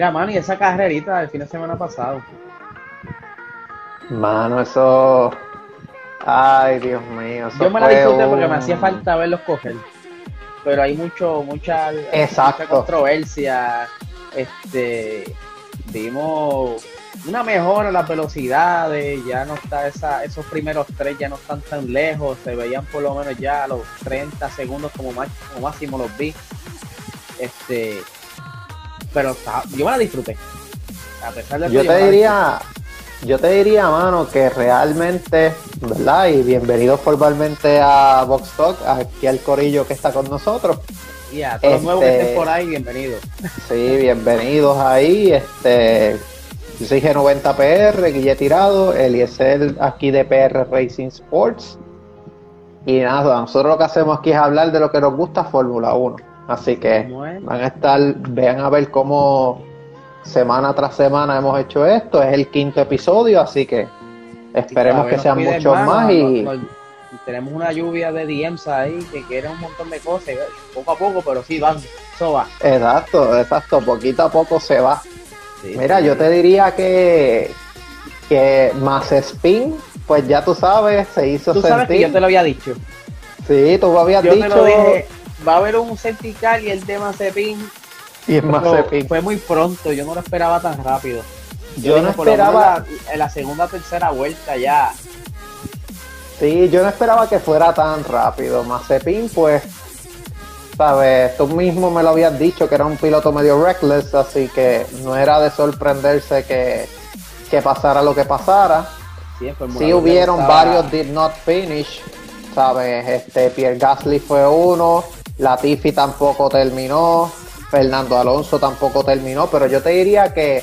Mira, 0.00 0.12
mano, 0.12 0.32
y 0.32 0.38
esa 0.38 0.56
carrerita 0.56 1.18
del 1.18 1.28
fin 1.28 1.40
de 1.40 1.46
semana 1.46 1.76
pasado. 1.76 2.22
Mano, 4.08 4.62
eso. 4.62 5.30
Ay, 6.24 6.78
Dios 6.78 7.02
mío. 7.02 7.48
eso 7.48 7.64
Yo 7.64 7.70
me 7.70 7.80
la 7.80 7.88
disfruté 7.90 8.26
porque 8.26 8.48
me 8.48 8.54
hacía 8.54 8.78
falta 8.78 9.16
verlos 9.16 9.40
coger. 9.42 9.74
Pero 10.64 10.82
hay 10.82 10.96
mucho, 10.96 11.42
mucha, 11.42 11.92
Exacto. 12.12 12.62
mucha 12.62 12.74
controversia. 12.74 13.88
Este, 14.34 15.36
vimos 15.92 16.82
una 17.28 17.42
mejora 17.42 17.88
en 17.88 17.92
las 17.92 18.08
velocidades, 18.08 19.22
ya 19.26 19.44
no 19.44 19.56
está 19.56 19.86
esa, 19.86 20.24
esos 20.24 20.46
primeros 20.46 20.86
tres 20.96 21.18
ya 21.18 21.28
no 21.28 21.34
están 21.34 21.60
tan 21.60 21.92
lejos, 21.92 22.38
se 22.42 22.56
veían 22.56 22.86
por 22.86 23.02
lo 23.02 23.14
menos 23.16 23.36
ya 23.36 23.64
a 23.64 23.68
los 23.68 23.82
30 24.02 24.48
segundos 24.48 24.92
como, 24.96 25.12
más, 25.12 25.28
como 25.52 25.68
máximo 25.68 25.98
los 25.98 26.16
vi. 26.16 26.34
Este, 27.38 28.00
pero 29.12 29.30
está- 29.30 29.62
yo 29.76 29.84
me 29.84 29.90
la 29.92 29.98
disfruté. 29.98 30.36
A 31.26 31.30
pesar 31.30 31.60
de 31.60 31.70
Yo 31.70 31.82
te 31.86 32.04
diría, 32.04 32.58
yo 33.26 33.38
te 33.38 33.48
diría, 33.52 33.88
mano, 33.90 34.26
que 34.28 34.48
realmente, 34.48 35.52
¿verdad? 35.80 36.28
Y 36.28 36.42
bienvenidos 36.42 37.00
formalmente 37.00 37.80
a 37.82 38.24
Vox 38.26 38.50
Talk, 38.56 38.76
aquí 38.86 39.26
al 39.26 39.38
corillo 39.40 39.86
que 39.86 39.92
está 39.94 40.12
con 40.12 40.28
nosotros. 40.30 40.78
Y 41.32 41.42
a 41.42 41.58
todos 41.58 41.74
los 41.74 41.82
nuevos 41.82 42.02
que 42.04 42.10
Este- 42.10 42.22
estén 42.22 42.36
por 42.36 42.48
ahí, 42.48 42.66
bienvenidos. 42.66 43.20
Sí, 43.68 43.96
bienvenidos 43.98 44.78
ahí. 44.78 45.32
Este, 45.32 46.16
yo 46.80 46.86
soy 46.86 47.00
G90PR, 47.00 48.10
Guille 48.12 48.34
Tirado, 48.36 48.94
Eliezer 48.94 49.76
aquí 49.80 50.10
de 50.10 50.24
PR 50.24 50.64
Racing 50.70 51.08
Sports. 51.08 51.78
Y 52.86 53.00
nada, 53.00 53.40
nosotros 53.42 53.72
lo 53.72 53.78
que 53.78 53.84
hacemos 53.84 54.18
aquí 54.18 54.30
es 54.32 54.36
hablar 54.38 54.72
de 54.72 54.80
lo 54.80 54.90
que 54.90 55.00
nos 55.00 55.14
gusta 55.14 55.44
Fórmula 55.44 55.92
1. 55.94 56.16
Así 56.50 56.76
que 56.78 57.06
van 57.42 57.60
a 57.60 57.66
estar, 57.68 58.00
vean 58.30 58.58
a 58.58 58.68
ver 58.68 58.90
cómo 58.90 59.62
semana 60.24 60.74
tras 60.74 60.96
semana 60.96 61.38
hemos 61.38 61.58
hecho 61.60 61.86
esto. 61.86 62.20
Es 62.20 62.32
el 62.34 62.48
quinto 62.48 62.80
episodio, 62.80 63.40
así 63.40 63.66
que 63.66 63.86
esperemos 64.52 65.06
que 65.06 65.16
sean 65.18 65.38
muchos 65.44 65.72
más. 65.78 66.10
y 66.10 66.42
nos- 66.42 66.56
nos- 66.56 66.66
tenemos 67.24 67.52
una 67.52 67.70
lluvia 67.70 68.10
de 68.10 68.26
DMs 68.26 68.66
ahí 68.66 68.98
que 69.12 69.22
quieren 69.26 69.52
un 69.52 69.60
montón 69.60 69.90
de 69.90 70.00
cosas, 70.00 70.34
poco 70.74 70.90
a 70.90 70.96
poco, 70.96 71.22
pero 71.24 71.42
sí 71.44 71.60
van, 71.60 71.76
eso 72.16 72.32
va. 72.32 72.46
exacto, 72.60 73.38
exacto, 73.38 73.80
poquito 73.80 74.24
a 74.24 74.30
poco 74.30 74.58
se 74.58 74.80
va. 74.80 75.00
Sí, 75.62 75.76
Mira, 75.78 76.00
sí. 76.00 76.06
yo 76.06 76.16
te 76.16 76.30
diría 76.30 76.74
que, 76.74 77.52
que 78.28 78.72
más 78.80 79.12
spin, 79.12 79.76
pues 80.06 80.26
ya 80.26 80.44
tú 80.44 80.54
sabes, 80.54 81.06
se 81.14 81.28
hizo 81.28 81.52
Tú 81.52 81.60
sabes 81.62 81.86
que 81.86 81.94
sentir. 81.94 82.06
yo 82.08 82.12
te 82.12 82.18
lo 82.20 82.26
había 82.26 82.42
dicho. 82.42 82.74
Sí, 83.46 83.78
tú 83.80 83.92
me 83.92 84.00
habías 84.00 84.24
Yo 84.24 84.34
dicho. 84.34 84.48
te 84.48 84.54
lo 84.56 84.64
dije, 84.64 85.06
va 85.46 85.54
a 85.54 85.56
haber 85.58 85.76
un 85.76 85.96
certical 85.96 86.62
y 86.64 86.70
el 86.70 86.84
de 86.86 86.98
Mazepin 86.98 87.70
y 88.26 88.36
es 88.36 88.44
spin. 88.44 89.08
fue 89.08 89.20
muy 89.20 89.36
pronto, 89.36 89.92
yo 89.92 90.04
no 90.04 90.14
lo 90.14 90.20
esperaba 90.20 90.60
tan 90.60 90.82
rápido. 90.84 91.22
Yo 91.76 92.00
no 92.02 92.10
esperaba, 92.10 92.84
la- 93.06 93.12
en 93.12 93.18
la 93.18 93.30
segunda 93.30 93.64
o 93.64 93.68
tercera 93.68 94.10
vuelta 94.10 94.56
ya. 94.56 94.92
sí, 96.38 96.68
yo 96.70 96.82
no 96.82 96.88
esperaba 96.88 97.28
que 97.28 97.38
fuera 97.38 97.72
tan 97.74 98.02
rápido. 98.04 98.64
Mazepin, 98.64 99.28
pues, 99.30 99.62
sabes, 100.76 101.36
tú 101.36 101.46
mismo 101.48 101.90
me 101.90 102.02
lo 102.02 102.10
habías 102.10 102.38
dicho 102.38 102.68
que 102.68 102.74
era 102.74 102.86
un 102.86 102.96
piloto 102.96 103.32
medio 103.32 103.62
reckless, 103.62 104.14
así 104.14 104.48
que 104.54 104.86
no 105.04 105.16
era 105.16 105.38
de 105.40 105.50
sorprenderse 105.50 106.44
que, 106.44 106.88
que 107.50 107.62
pasara 107.62 108.02
lo 108.02 108.14
que 108.14 108.24
pasara. 108.24 108.88
Sí, 109.38 109.48
Sí 109.48 109.54
1 109.64 109.78
le 109.80 109.94
hubieron 109.94 110.36
gustaba- 110.36 110.64
varios 110.64 110.90
did 110.90 111.06
not 111.12 111.32
finish, 111.44 112.00
¿sabes? 112.54 113.06
Este, 113.08 113.50
Pierre 113.50 113.78
Gasly 113.78 114.18
fue 114.18 114.46
uno, 114.46 115.04
Latifi 115.40 115.92
tampoco 115.92 116.48
terminó, 116.48 117.30
Fernando 117.70 118.18
Alonso 118.18 118.58
tampoco 118.58 119.02
terminó, 119.02 119.46
pero 119.48 119.66
yo 119.66 119.82
te 119.82 119.90
diría 119.90 120.34
que 120.34 120.62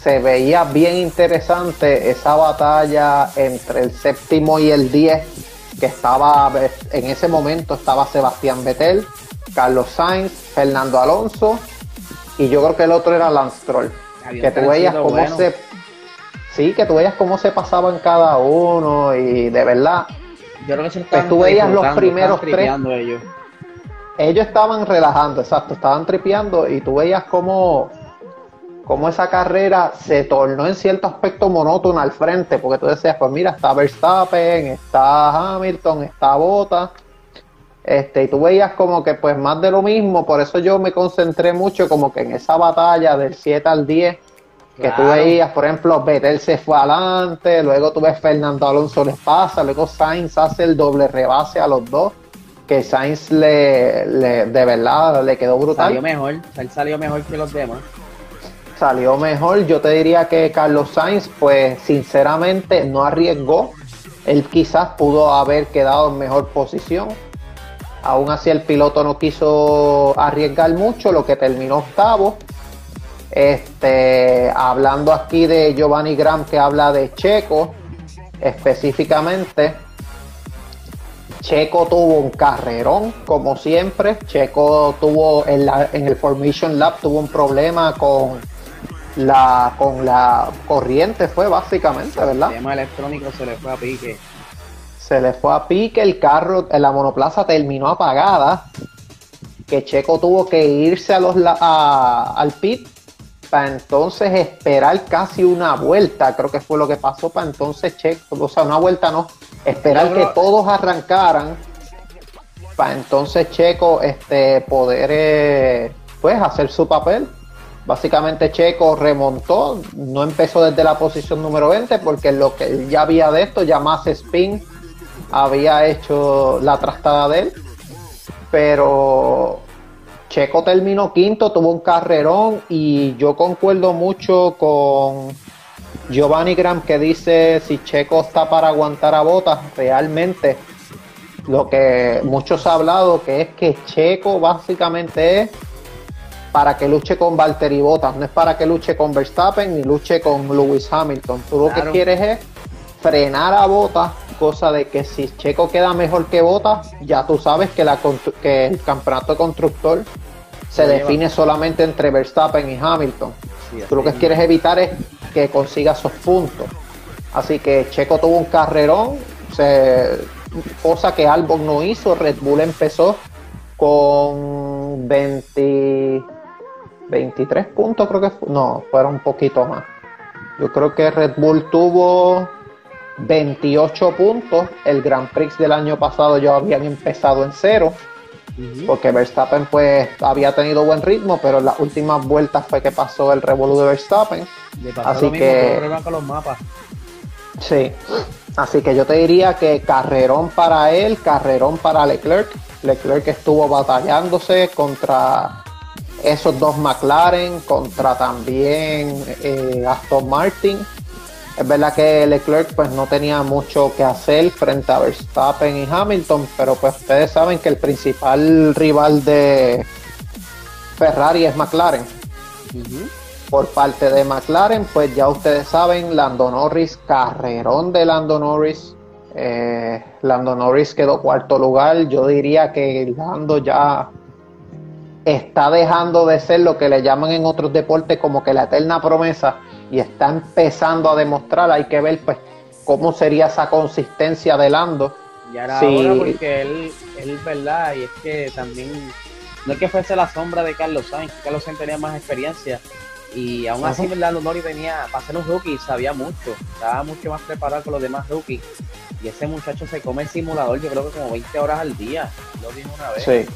se 0.00 0.20
veía 0.20 0.64
bien 0.64 0.96
interesante 0.96 2.10
esa 2.10 2.36
batalla 2.36 3.30
entre 3.34 3.82
el 3.82 3.92
séptimo 3.92 4.58
y 4.58 4.70
el 4.70 4.92
10, 4.92 5.26
que 5.80 5.86
estaba, 5.86 6.50
en 6.92 7.06
ese 7.06 7.28
momento 7.28 7.74
estaba 7.74 8.06
Sebastián 8.06 8.64
Vettel, 8.64 9.04
Carlos 9.54 9.88
Sainz, 9.88 10.30
Fernando 10.30 11.00
Alonso, 11.00 11.58
y 12.38 12.48
yo 12.48 12.62
creo 12.62 12.76
que 12.76 12.84
el 12.84 12.92
otro 12.92 13.14
era 13.14 13.30
Lance 13.30 13.60
Había 14.24 14.42
que 14.42 14.60
tú 14.60 14.68
veías 14.68 14.94
cómo 14.94 15.10
bueno. 15.10 15.36
se 15.36 15.54
sí 16.54 16.72
que 16.72 16.86
tú 16.86 16.94
veías 16.94 17.14
cómo 17.14 17.36
se 17.38 17.50
pasaban 17.50 17.98
cada 17.98 18.36
uno 18.38 19.14
y 19.14 19.50
de 19.50 19.64
verdad 19.64 20.06
Yo 20.66 20.74
creo 20.74 20.84
que 20.84 20.90
se 20.90 21.00
estaban 21.00 21.28
tú 21.28 21.40
veías 21.40 21.68
los 21.68 21.86
primeros 21.96 22.40
tres. 22.40 22.70
ellos. 22.86 23.22
Ellos 24.18 24.46
estaban 24.46 24.84
relajando 24.84 25.40
exacto 25.40 25.74
estaban 25.74 26.04
tripeando 26.04 26.68
y 26.68 26.80
tú 26.80 26.96
veías 26.96 27.24
cómo 27.24 27.88
cómo 28.84 29.08
esa 29.08 29.28
carrera 29.30 29.92
se 29.98 30.24
tornó 30.24 30.66
en 30.66 30.74
cierto 30.74 31.06
aspecto 31.06 31.48
monótona 31.48 32.02
al 32.02 32.12
frente 32.12 32.58
porque 32.58 32.78
tú 32.78 32.86
decías 32.86 33.16
pues 33.18 33.30
mira 33.30 33.50
está 33.52 33.72
Verstappen 33.72 34.66
está 34.66 35.54
Hamilton 35.54 36.04
está 36.04 36.36
Bottas 36.36 36.90
este, 37.88 38.24
y 38.24 38.28
tú 38.28 38.42
veías 38.42 38.74
como 38.74 39.02
que 39.02 39.14
pues 39.14 39.38
más 39.38 39.62
de 39.62 39.70
lo 39.70 39.80
mismo, 39.80 40.26
por 40.26 40.42
eso 40.42 40.58
yo 40.58 40.78
me 40.78 40.92
concentré 40.92 41.54
mucho 41.54 41.88
como 41.88 42.12
que 42.12 42.20
en 42.20 42.32
esa 42.32 42.58
batalla 42.58 43.16
del 43.16 43.32
7 43.34 43.66
al 43.66 43.86
10, 43.86 44.14
que 44.76 44.88
tú 44.90 44.94
Claro. 44.96 45.10
veías, 45.12 45.50
por 45.52 45.64
ejemplo, 45.64 46.04
Vettel 46.04 46.38
se 46.38 46.58
fue 46.58 46.76
adelante, 46.76 47.62
luego 47.62 47.90
tú 47.90 48.02
ves 48.02 48.20
Fernando 48.20 48.68
Alonso 48.68 49.02
les 49.06 49.16
pasa, 49.16 49.64
luego 49.64 49.86
Sainz 49.86 50.36
hace 50.36 50.64
el 50.64 50.76
doble 50.76 51.08
rebase 51.08 51.60
a 51.60 51.66
los 51.66 51.90
dos, 51.90 52.12
que 52.68 52.82
Sainz 52.84 53.30
le, 53.30 54.06
le- 54.06 54.46
de 54.46 54.64
verdad 54.64 55.24
le 55.24 55.36
quedó 55.38 55.58
brutal. 55.58 55.86
Salió 55.86 56.02
mejor, 56.02 56.34
él 56.56 56.70
salió 56.70 56.98
mejor 56.98 57.22
que 57.22 57.36
los 57.36 57.52
demás. 57.52 57.78
salió 58.78 59.16
mejor. 59.16 59.66
Yo 59.66 59.80
te 59.80 59.88
diría 59.90 60.28
que 60.28 60.52
Carlos 60.52 60.90
Sainz, 60.90 61.28
pues 61.40 61.80
sinceramente 61.82 62.84
no 62.84 63.02
arriesgó. 63.04 63.72
Él 64.26 64.44
quizás 64.44 64.90
pudo 64.98 65.32
haber 65.32 65.66
quedado 65.68 66.10
en 66.10 66.18
mejor 66.18 66.48
posición. 66.48 67.08
Aún 68.02 68.30
así 68.30 68.50
el 68.50 68.62
piloto 68.62 69.02
no 69.02 69.18
quiso 69.18 70.14
arriesgar 70.18 70.70
mucho, 70.74 71.10
lo 71.10 71.24
que 71.24 71.34
terminó 71.36 71.78
octavo. 71.78 72.36
Este, 73.30 74.50
hablando 74.54 75.12
aquí 75.12 75.46
de 75.46 75.74
Giovanni 75.74 76.14
Graham 76.14 76.44
que 76.44 76.58
habla 76.58 76.92
de 76.92 77.12
Checo, 77.14 77.74
específicamente, 78.40 79.74
Checo 81.40 81.86
tuvo 81.86 82.18
un 82.18 82.30
carrerón, 82.30 83.12
como 83.24 83.56
siempre. 83.56 84.18
Checo 84.26 84.94
tuvo 85.00 85.46
en, 85.46 85.66
la- 85.66 85.88
en 85.92 86.06
el 86.06 86.16
Formation 86.16 86.78
Lab 86.78 87.00
tuvo 87.00 87.18
un 87.20 87.28
problema 87.28 87.94
con 87.94 88.40
la 89.16 89.74
con 89.78 90.04
la 90.04 90.48
corriente, 90.66 91.26
fue 91.28 91.48
básicamente, 91.48 92.20
¿verdad? 92.20 92.50
El 92.50 92.58
tema 92.58 92.72
electrónico 92.74 93.30
se 93.36 93.46
le 93.46 93.56
fue 93.56 93.72
a 93.72 93.76
pique. 93.76 94.16
Se 95.00 95.20
le 95.20 95.32
fue 95.32 95.54
a 95.54 95.66
pique 95.66 96.02
el 96.02 96.18
carro, 96.18 96.68
la 96.70 96.92
monoplaza 96.92 97.44
terminó 97.46 97.88
apagada. 97.88 98.66
Que 99.66 99.84
Checo 99.84 100.18
tuvo 100.18 100.46
que 100.48 100.64
irse 100.66 101.14
a 101.14 101.20
los 101.20 101.36
la- 101.36 101.56
a- 101.60 102.34
al 102.36 102.52
pit 102.52 102.86
para 103.50 103.68
entonces 103.68 104.32
esperar 104.38 105.04
casi 105.06 105.42
una 105.42 105.74
vuelta, 105.74 106.36
creo 106.36 106.50
que 106.50 106.60
fue 106.60 106.76
lo 106.78 106.86
que 106.86 106.96
pasó 106.96 107.30
para 107.30 107.46
entonces 107.46 107.96
Checo, 107.96 108.36
o 108.38 108.48
sea, 108.48 108.62
una 108.64 108.76
vuelta 108.76 109.10
no, 109.10 109.26
esperar 109.68 110.12
que 110.14 110.26
todos 110.34 110.66
arrancaran 110.66 111.56
para 112.76 112.94
entonces 112.94 113.50
Checo 113.50 114.00
este 114.02 114.60
poder 114.60 115.10
eh, 115.12 115.92
pues 116.20 116.40
hacer 116.40 116.70
su 116.70 116.86
papel. 116.86 117.28
Básicamente 117.84 118.52
Checo 118.52 118.94
remontó, 118.94 119.80
no 119.96 120.22
empezó 120.22 120.62
desde 120.62 120.84
la 120.84 120.96
posición 120.98 121.42
número 121.42 121.70
20 121.70 121.98
porque 121.98 122.30
lo 122.30 122.54
que 122.54 122.64
él 122.64 122.88
ya 122.88 123.02
había 123.02 123.30
de 123.30 123.42
esto, 123.42 123.62
ya 123.62 123.80
más 123.80 124.06
spin 124.06 124.62
había 125.32 125.86
hecho 125.86 126.60
la 126.62 126.78
trastada 126.78 127.28
de 127.28 127.38
él, 127.40 127.52
pero 128.50 129.60
Checo 130.28 130.62
terminó 130.62 131.12
quinto, 131.12 131.50
tuvo 131.50 131.70
un 131.70 131.80
carrerón 131.80 132.62
y 132.68 133.16
yo 133.16 133.34
concuerdo 133.34 133.92
mucho 133.92 134.54
con 134.58 135.34
Giovanni 136.08 136.54
Graham 136.54 136.82
que 136.82 136.98
dice 136.98 137.60
si 137.66 137.82
Checo 137.84 138.20
está 138.20 138.48
para 138.48 138.68
aguantar 138.68 139.14
a 139.14 139.22
botas, 139.22 139.58
realmente 139.76 140.56
lo 141.46 141.68
que 141.68 142.20
muchos 142.24 142.66
han 142.66 142.74
hablado 142.74 143.22
que 143.22 143.42
es 143.42 143.48
que 143.50 143.76
Checo 143.86 144.40
básicamente 144.40 145.42
es 145.42 145.50
para 146.52 146.76
que 146.76 146.88
luche 146.88 147.16
con 147.16 147.36
Valtteri 147.36 147.80
Bottas, 147.80 148.16
no 148.16 148.24
es 148.24 148.30
para 148.30 148.56
que 148.56 148.66
luche 148.66 148.96
con 148.96 149.12
Verstappen 149.12 149.76
ni 149.76 149.82
luche 149.82 150.20
con 150.20 150.48
Lewis 150.48 150.88
Hamilton. 150.90 151.42
Tú 151.48 151.58
lo 151.58 151.72
que 151.72 151.82
quieres 151.90 152.20
es 152.20 152.38
frenar 153.00 153.54
a 153.54 153.66
Bottas, 153.66 154.12
cosa 154.38 154.72
de 154.72 154.88
que 154.88 155.04
si 155.04 155.30
Checo 155.36 155.68
queda 155.68 155.92
mejor 155.94 156.26
que 156.26 156.40
Bottas, 156.40 156.90
ya 157.02 157.26
tú 157.26 157.38
sabes 157.38 157.70
que, 157.70 157.84
la 157.84 157.98
que 158.42 158.66
el 158.66 158.80
campeonato 158.82 159.36
constructor 159.36 160.04
se 160.70 160.86
define 160.86 161.28
solamente 161.30 161.84
entre 161.84 162.10
Verstappen 162.10 162.68
y 162.70 162.78
Hamilton. 162.80 163.32
Sí, 163.70 163.82
Tú 163.88 163.96
lo 163.96 164.04
que 164.04 164.12
quieres 164.14 164.38
evitar 164.38 164.78
es 164.78 164.90
que 165.28 165.48
consiga 165.48 165.92
esos 165.92 166.12
puntos. 166.12 166.66
Así 167.34 167.58
que 167.58 167.86
Checo 167.90 168.18
tuvo 168.18 168.38
un 168.38 168.46
carrerón, 168.46 169.18
cosa 170.82 171.14
que 171.14 171.26
Albon 171.26 171.66
no 171.66 171.82
hizo. 171.82 172.14
Red 172.14 172.36
Bull 172.40 172.60
empezó 172.60 173.16
con 173.76 175.06
20, 175.06 176.24
23 177.08 177.66
puntos 177.68 178.08
creo 178.08 178.20
que 178.20 178.30
fue. 178.30 178.48
No, 178.48 178.84
fueron 178.90 179.14
un 179.14 179.20
poquito 179.20 179.64
más. 179.66 179.84
Yo 180.58 180.72
creo 180.72 180.94
que 180.94 181.10
Red 181.10 181.34
Bull 181.36 181.70
tuvo 181.70 182.48
28 183.18 184.16
puntos. 184.16 184.68
El 184.84 185.02
Grand 185.02 185.28
Prix 185.30 185.56
del 185.58 185.72
año 185.72 185.98
pasado 185.98 186.38
ya 186.38 186.56
habían 186.56 186.84
empezado 186.84 187.44
en 187.44 187.52
cero. 187.52 187.92
Porque 188.86 189.12
Verstappen 189.12 189.66
pues 189.70 190.08
había 190.20 190.54
tenido 190.54 190.84
buen 190.84 191.02
ritmo, 191.02 191.38
pero 191.40 191.58
en 191.58 191.66
las 191.66 191.78
últimas 191.78 192.26
vueltas 192.26 192.66
fue 192.66 192.82
que 192.82 192.90
pasó 192.90 193.32
el 193.32 193.40
revolú 193.40 193.78
de 193.78 193.86
Verstappen. 193.86 194.48
Así 195.04 195.30
que, 195.30 195.80
con 196.02 196.12
los 196.12 196.22
mapas. 196.24 196.58
Sí, 197.60 197.92
así 198.56 198.82
que 198.82 198.94
yo 198.94 199.04
te 199.04 199.14
diría 199.14 199.54
que 199.54 199.80
carrerón 199.80 200.50
para 200.50 200.92
él, 200.92 201.18
carrerón 201.22 201.78
para 201.78 202.04
Leclerc. 202.06 202.48
Leclerc 202.82 203.26
estuvo 203.28 203.68
batallándose 203.68 204.70
contra 204.74 205.64
esos 206.22 206.58
dos 206.58 206.76
McLaren, 206.78 207.60
contra 207.60 208.16
también 208.16 209.24
eh, 209.42 209.84
Aston 209.86 210.28
Martin. 210.28 210.78
Es 211.58 211.66
verdad 211.66 211.92
que 211.92 212.24
Leclerc 212.24 212.72
pues 212.76 212.88
no 212.92 213.06
tenía 213.06 213.42
mucho 213.42 213.92
que 213.96 214.04
hacer 214.04 214.48
frente 214.50 214.92
a 214.92 215.00
Verstappen 215.00 215.76
y 215.76 215.88
Hamilton, 215.90 216.46
pero 216.56 216.76
pues 216.76 216.94
ustedes 216.98 217.32
saben 217.32 217.58
que 217.58 217.68
el 217.68 217.78
principal 217.78 218.76
rival 218.76 219.24
de 219.24 219.84
Ferrari 220.96 221.46
es 221.46 221.56
McLaren. 221.56 222.02
Por 223.50 223.66
parte 223.70 224.08
de 224.08 224.22
McLaren, 224.22 224.86
pues 224.92 225.12
ya 225.16 225.28
ustedes 225.28 225.66
saben, 225.66 226.14
Lando 226.14 226.48
Norris, 226.48 226.96
carrerón 227.08 227.92
de 227.92 228.04
Lando 228.04 228.38
Norris. 228.38 228.94
Eh, 229.34 230.00
Lando 230.22 230.54
Norris 230.54 230.94
quedó 230.94 231.20
cuarto 231.20 231.58
lugar. 231.58 232.08
Yo 232.08 232.28
diría 232.28 232.72
que 232.72 233.12
Lando 233.16 233.58
ya 233.58 234.10
está 235.24 235.70
dejando 235.70 236.24
de 236.24 236.38
ser 236.38 236.60
lo 236.60 236.78
que 236.78 236.88
le 236.88 237.02
llaman 237.02 237.32
en 237.32 237.44
otros 237.44 237.72
deportes 237.72 238.18
como 238.18 238.44
que 238.44 238.54
la 238.54 238.64
eterna 238.64 239.02
promesa 239.02 239.56
y 239.90 240.00
está 240.00 240.28
empezando 240.28 241.10
a 241.10 241.16
demostrar, 241.16 241.70
hay 241.70 241.84
que 241.84 242.00
ver 242.00 242.20
pues 242.24 242.38
cómo 242.84 243.12
sería 243.12 243.46
esa 243.46 243.68
consistencia 243.68 244.56
de 244.56 244.70
Lando. 244.70 245.14
Y 245.52 245.58
ahora, 245.58 245.80
porque 245.80 246.62
él, 246.62 246.92
él, 247.18 247.38
verdad, 247.44 247.94
y 247.94 248.02
es 248.02 248.10
que 248.22 248.52
también, 248.54 248.90
no 249.64 249.72
es 249.72 249.78
que 249.78 249.88
fuese 249.88 250.14
la 250.14 250.28
sombra 250.28 250.62
de 250.62 250.74
Carlos 250.74 251.06
Sainz, 251.06 251.32
que 251.32 251.42
Carlos 251.42 251.64
Sainz 251.64 251.78
tenía 251.78 251.96
más 251.96 252.16
experiencia, 252.16 252.80
y 253.34 253.66
aún 253.66 253.84
así, 253.86 254.06
¿verdad? 254.06 254.32
Nori 254.32 254.60
tenía, 254.60 255.06
para 255.10 255.24
ser 255.24 255.36
un 255.36 255.46
rookie, 255.46 255.78
sabía 255.78 256.12
mucho, 256.12 256.54
estaba 256.74 257.02
mucho 257.02 257.30
más 257.30 257.40
preparado 257.42 257.82
que 257.82 257.90
los 257.90 258.02
demás 258.02 258.28
rookies, 258.28 258.62
y 259.22 259.28
ese 259.28 259.46
muchacho 259.46 259.86
se 259.86 260.02
come 260.02 260.22
el 260.22 260.28
simulador, 260.28 260.80
yo 260.80 260.90
creo 260.90 261.10
que 261.10 261.18
como 261.18 261.30
20 261.30 261.58
horas 261.58 261.80
al 261.80 261.96
día, 261.96 262.30
lo 262.62 262.70
vimos 262.70 262.92
una 262.98 263.10
vez. 263.10 263.24
Sí. 263.24 263.54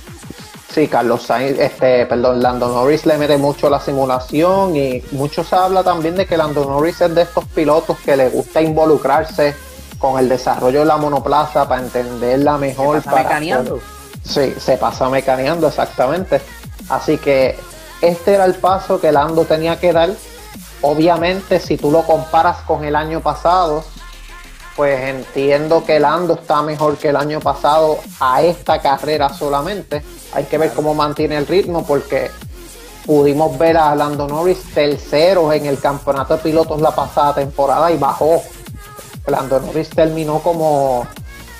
Sí, 0.72 0.88
Carlos 0.88 1.24
Sainz, 1.24 1.58
este, 1.58 2.06
perdón, 2.06 2.40
Lando 2.40 2.66
Norris 2.68 3.04
le 3.04 3.18
mete 3.18 3.36
mucho 3.36 3.68
la 3.68 3.78
simulación 3.78 4.74
y 4.74 5.02
mucho 5.12 5.44
se 5.44 5.54
habla 5.54 5.82
también 5.82 6.16
de 6.16 6.24
que 6.24 6.38
Lando 6.38 6.64
Norris 6.64 6.98
es 7.02 7.14
de 7.14 7.22
estos 7.22 7.44
pilotos 7.44 7.98
que 7.98 8.16
le 8.16 8.30
gusta 8.30 8.62
involucrarse 8.62 9.54
con 9.98 10.18
el 10.18 10.30
desarrollo 10.30 10.80
de 10.80 10.86
la 10.86 10.96
monoplaza 10.96 11.68
para 11.68 11.82
entenderla 11.82 12.56
mejor. 12.56 13.02
¿Se 13.02 13.10
pasa 13.10 13.22
mecaneando? 13.22 13.80
Sí, 14.24 14.54
se 14.58 14.78
pasa 14.78 15.10
mecaneando, 15.10 15.68
exactamente. 15.68 16.40
Así 16.88 17.18
que 17.18 17.58
este 18.00 18.32
era 18.32 18.46
el 18.46 18.54
paso 18.54 18.98
que 18.98 19.12
Lando 19.12 19.44
tenía 19.44 19.78
que 19.78 19.92
dar. 19.92 20.08
Obviamente, 20.80 21.60
si 21.60 21.76
tú 21.76 21.90
lo 21.90 22.02
comparas 22.02 22.62
con 22.62 22.82
el 22.84 22.96
año 22.96 23.20
pasado, 23.20 23.84
pues 24.76 25.00
entiendo 25.00 25.84
que 25.84 26.00
Lando 26.00 26.34
está 26.34 26.62
mejor 26.62 26.96
que 26.96 27.08
el 27.08 27.16
año 27.16 27.40
pasado 27.40 27.98
a 28.20 28.42
esta 28.42 28.80
carrera 28.80 29.28
solamente 29.28 30.02
hay 30.32 30.44
que 30.44 30.58
ver 30.58 30.72
cómo 30.72 30.94
mantiene 30.94 31.36
el 31.36 31.46
ritmo 31.46 31.84
porque 31.86 32.30
pudimos 33.04 33.58
ver 33.58 33.76
a 33.76 33.94
Lando 33.94 34.26
Norris 34.26 34.62
tercero 34.74 35.52
en 35.52 35.66
el 35.66 35.78
campeonato 35.78 36.36
de 36.36 36.42
pilotos 36.42 36.80
la 36.80 36.94
pasada 36.94 37.34
temporada 37.34 37.90
y 37.90 37.98
bajó. 37.98 38.42
Lando 39.26 39.60
Norris 39.60 39.90
terminó 39.90 40.40
como 40.40 41.06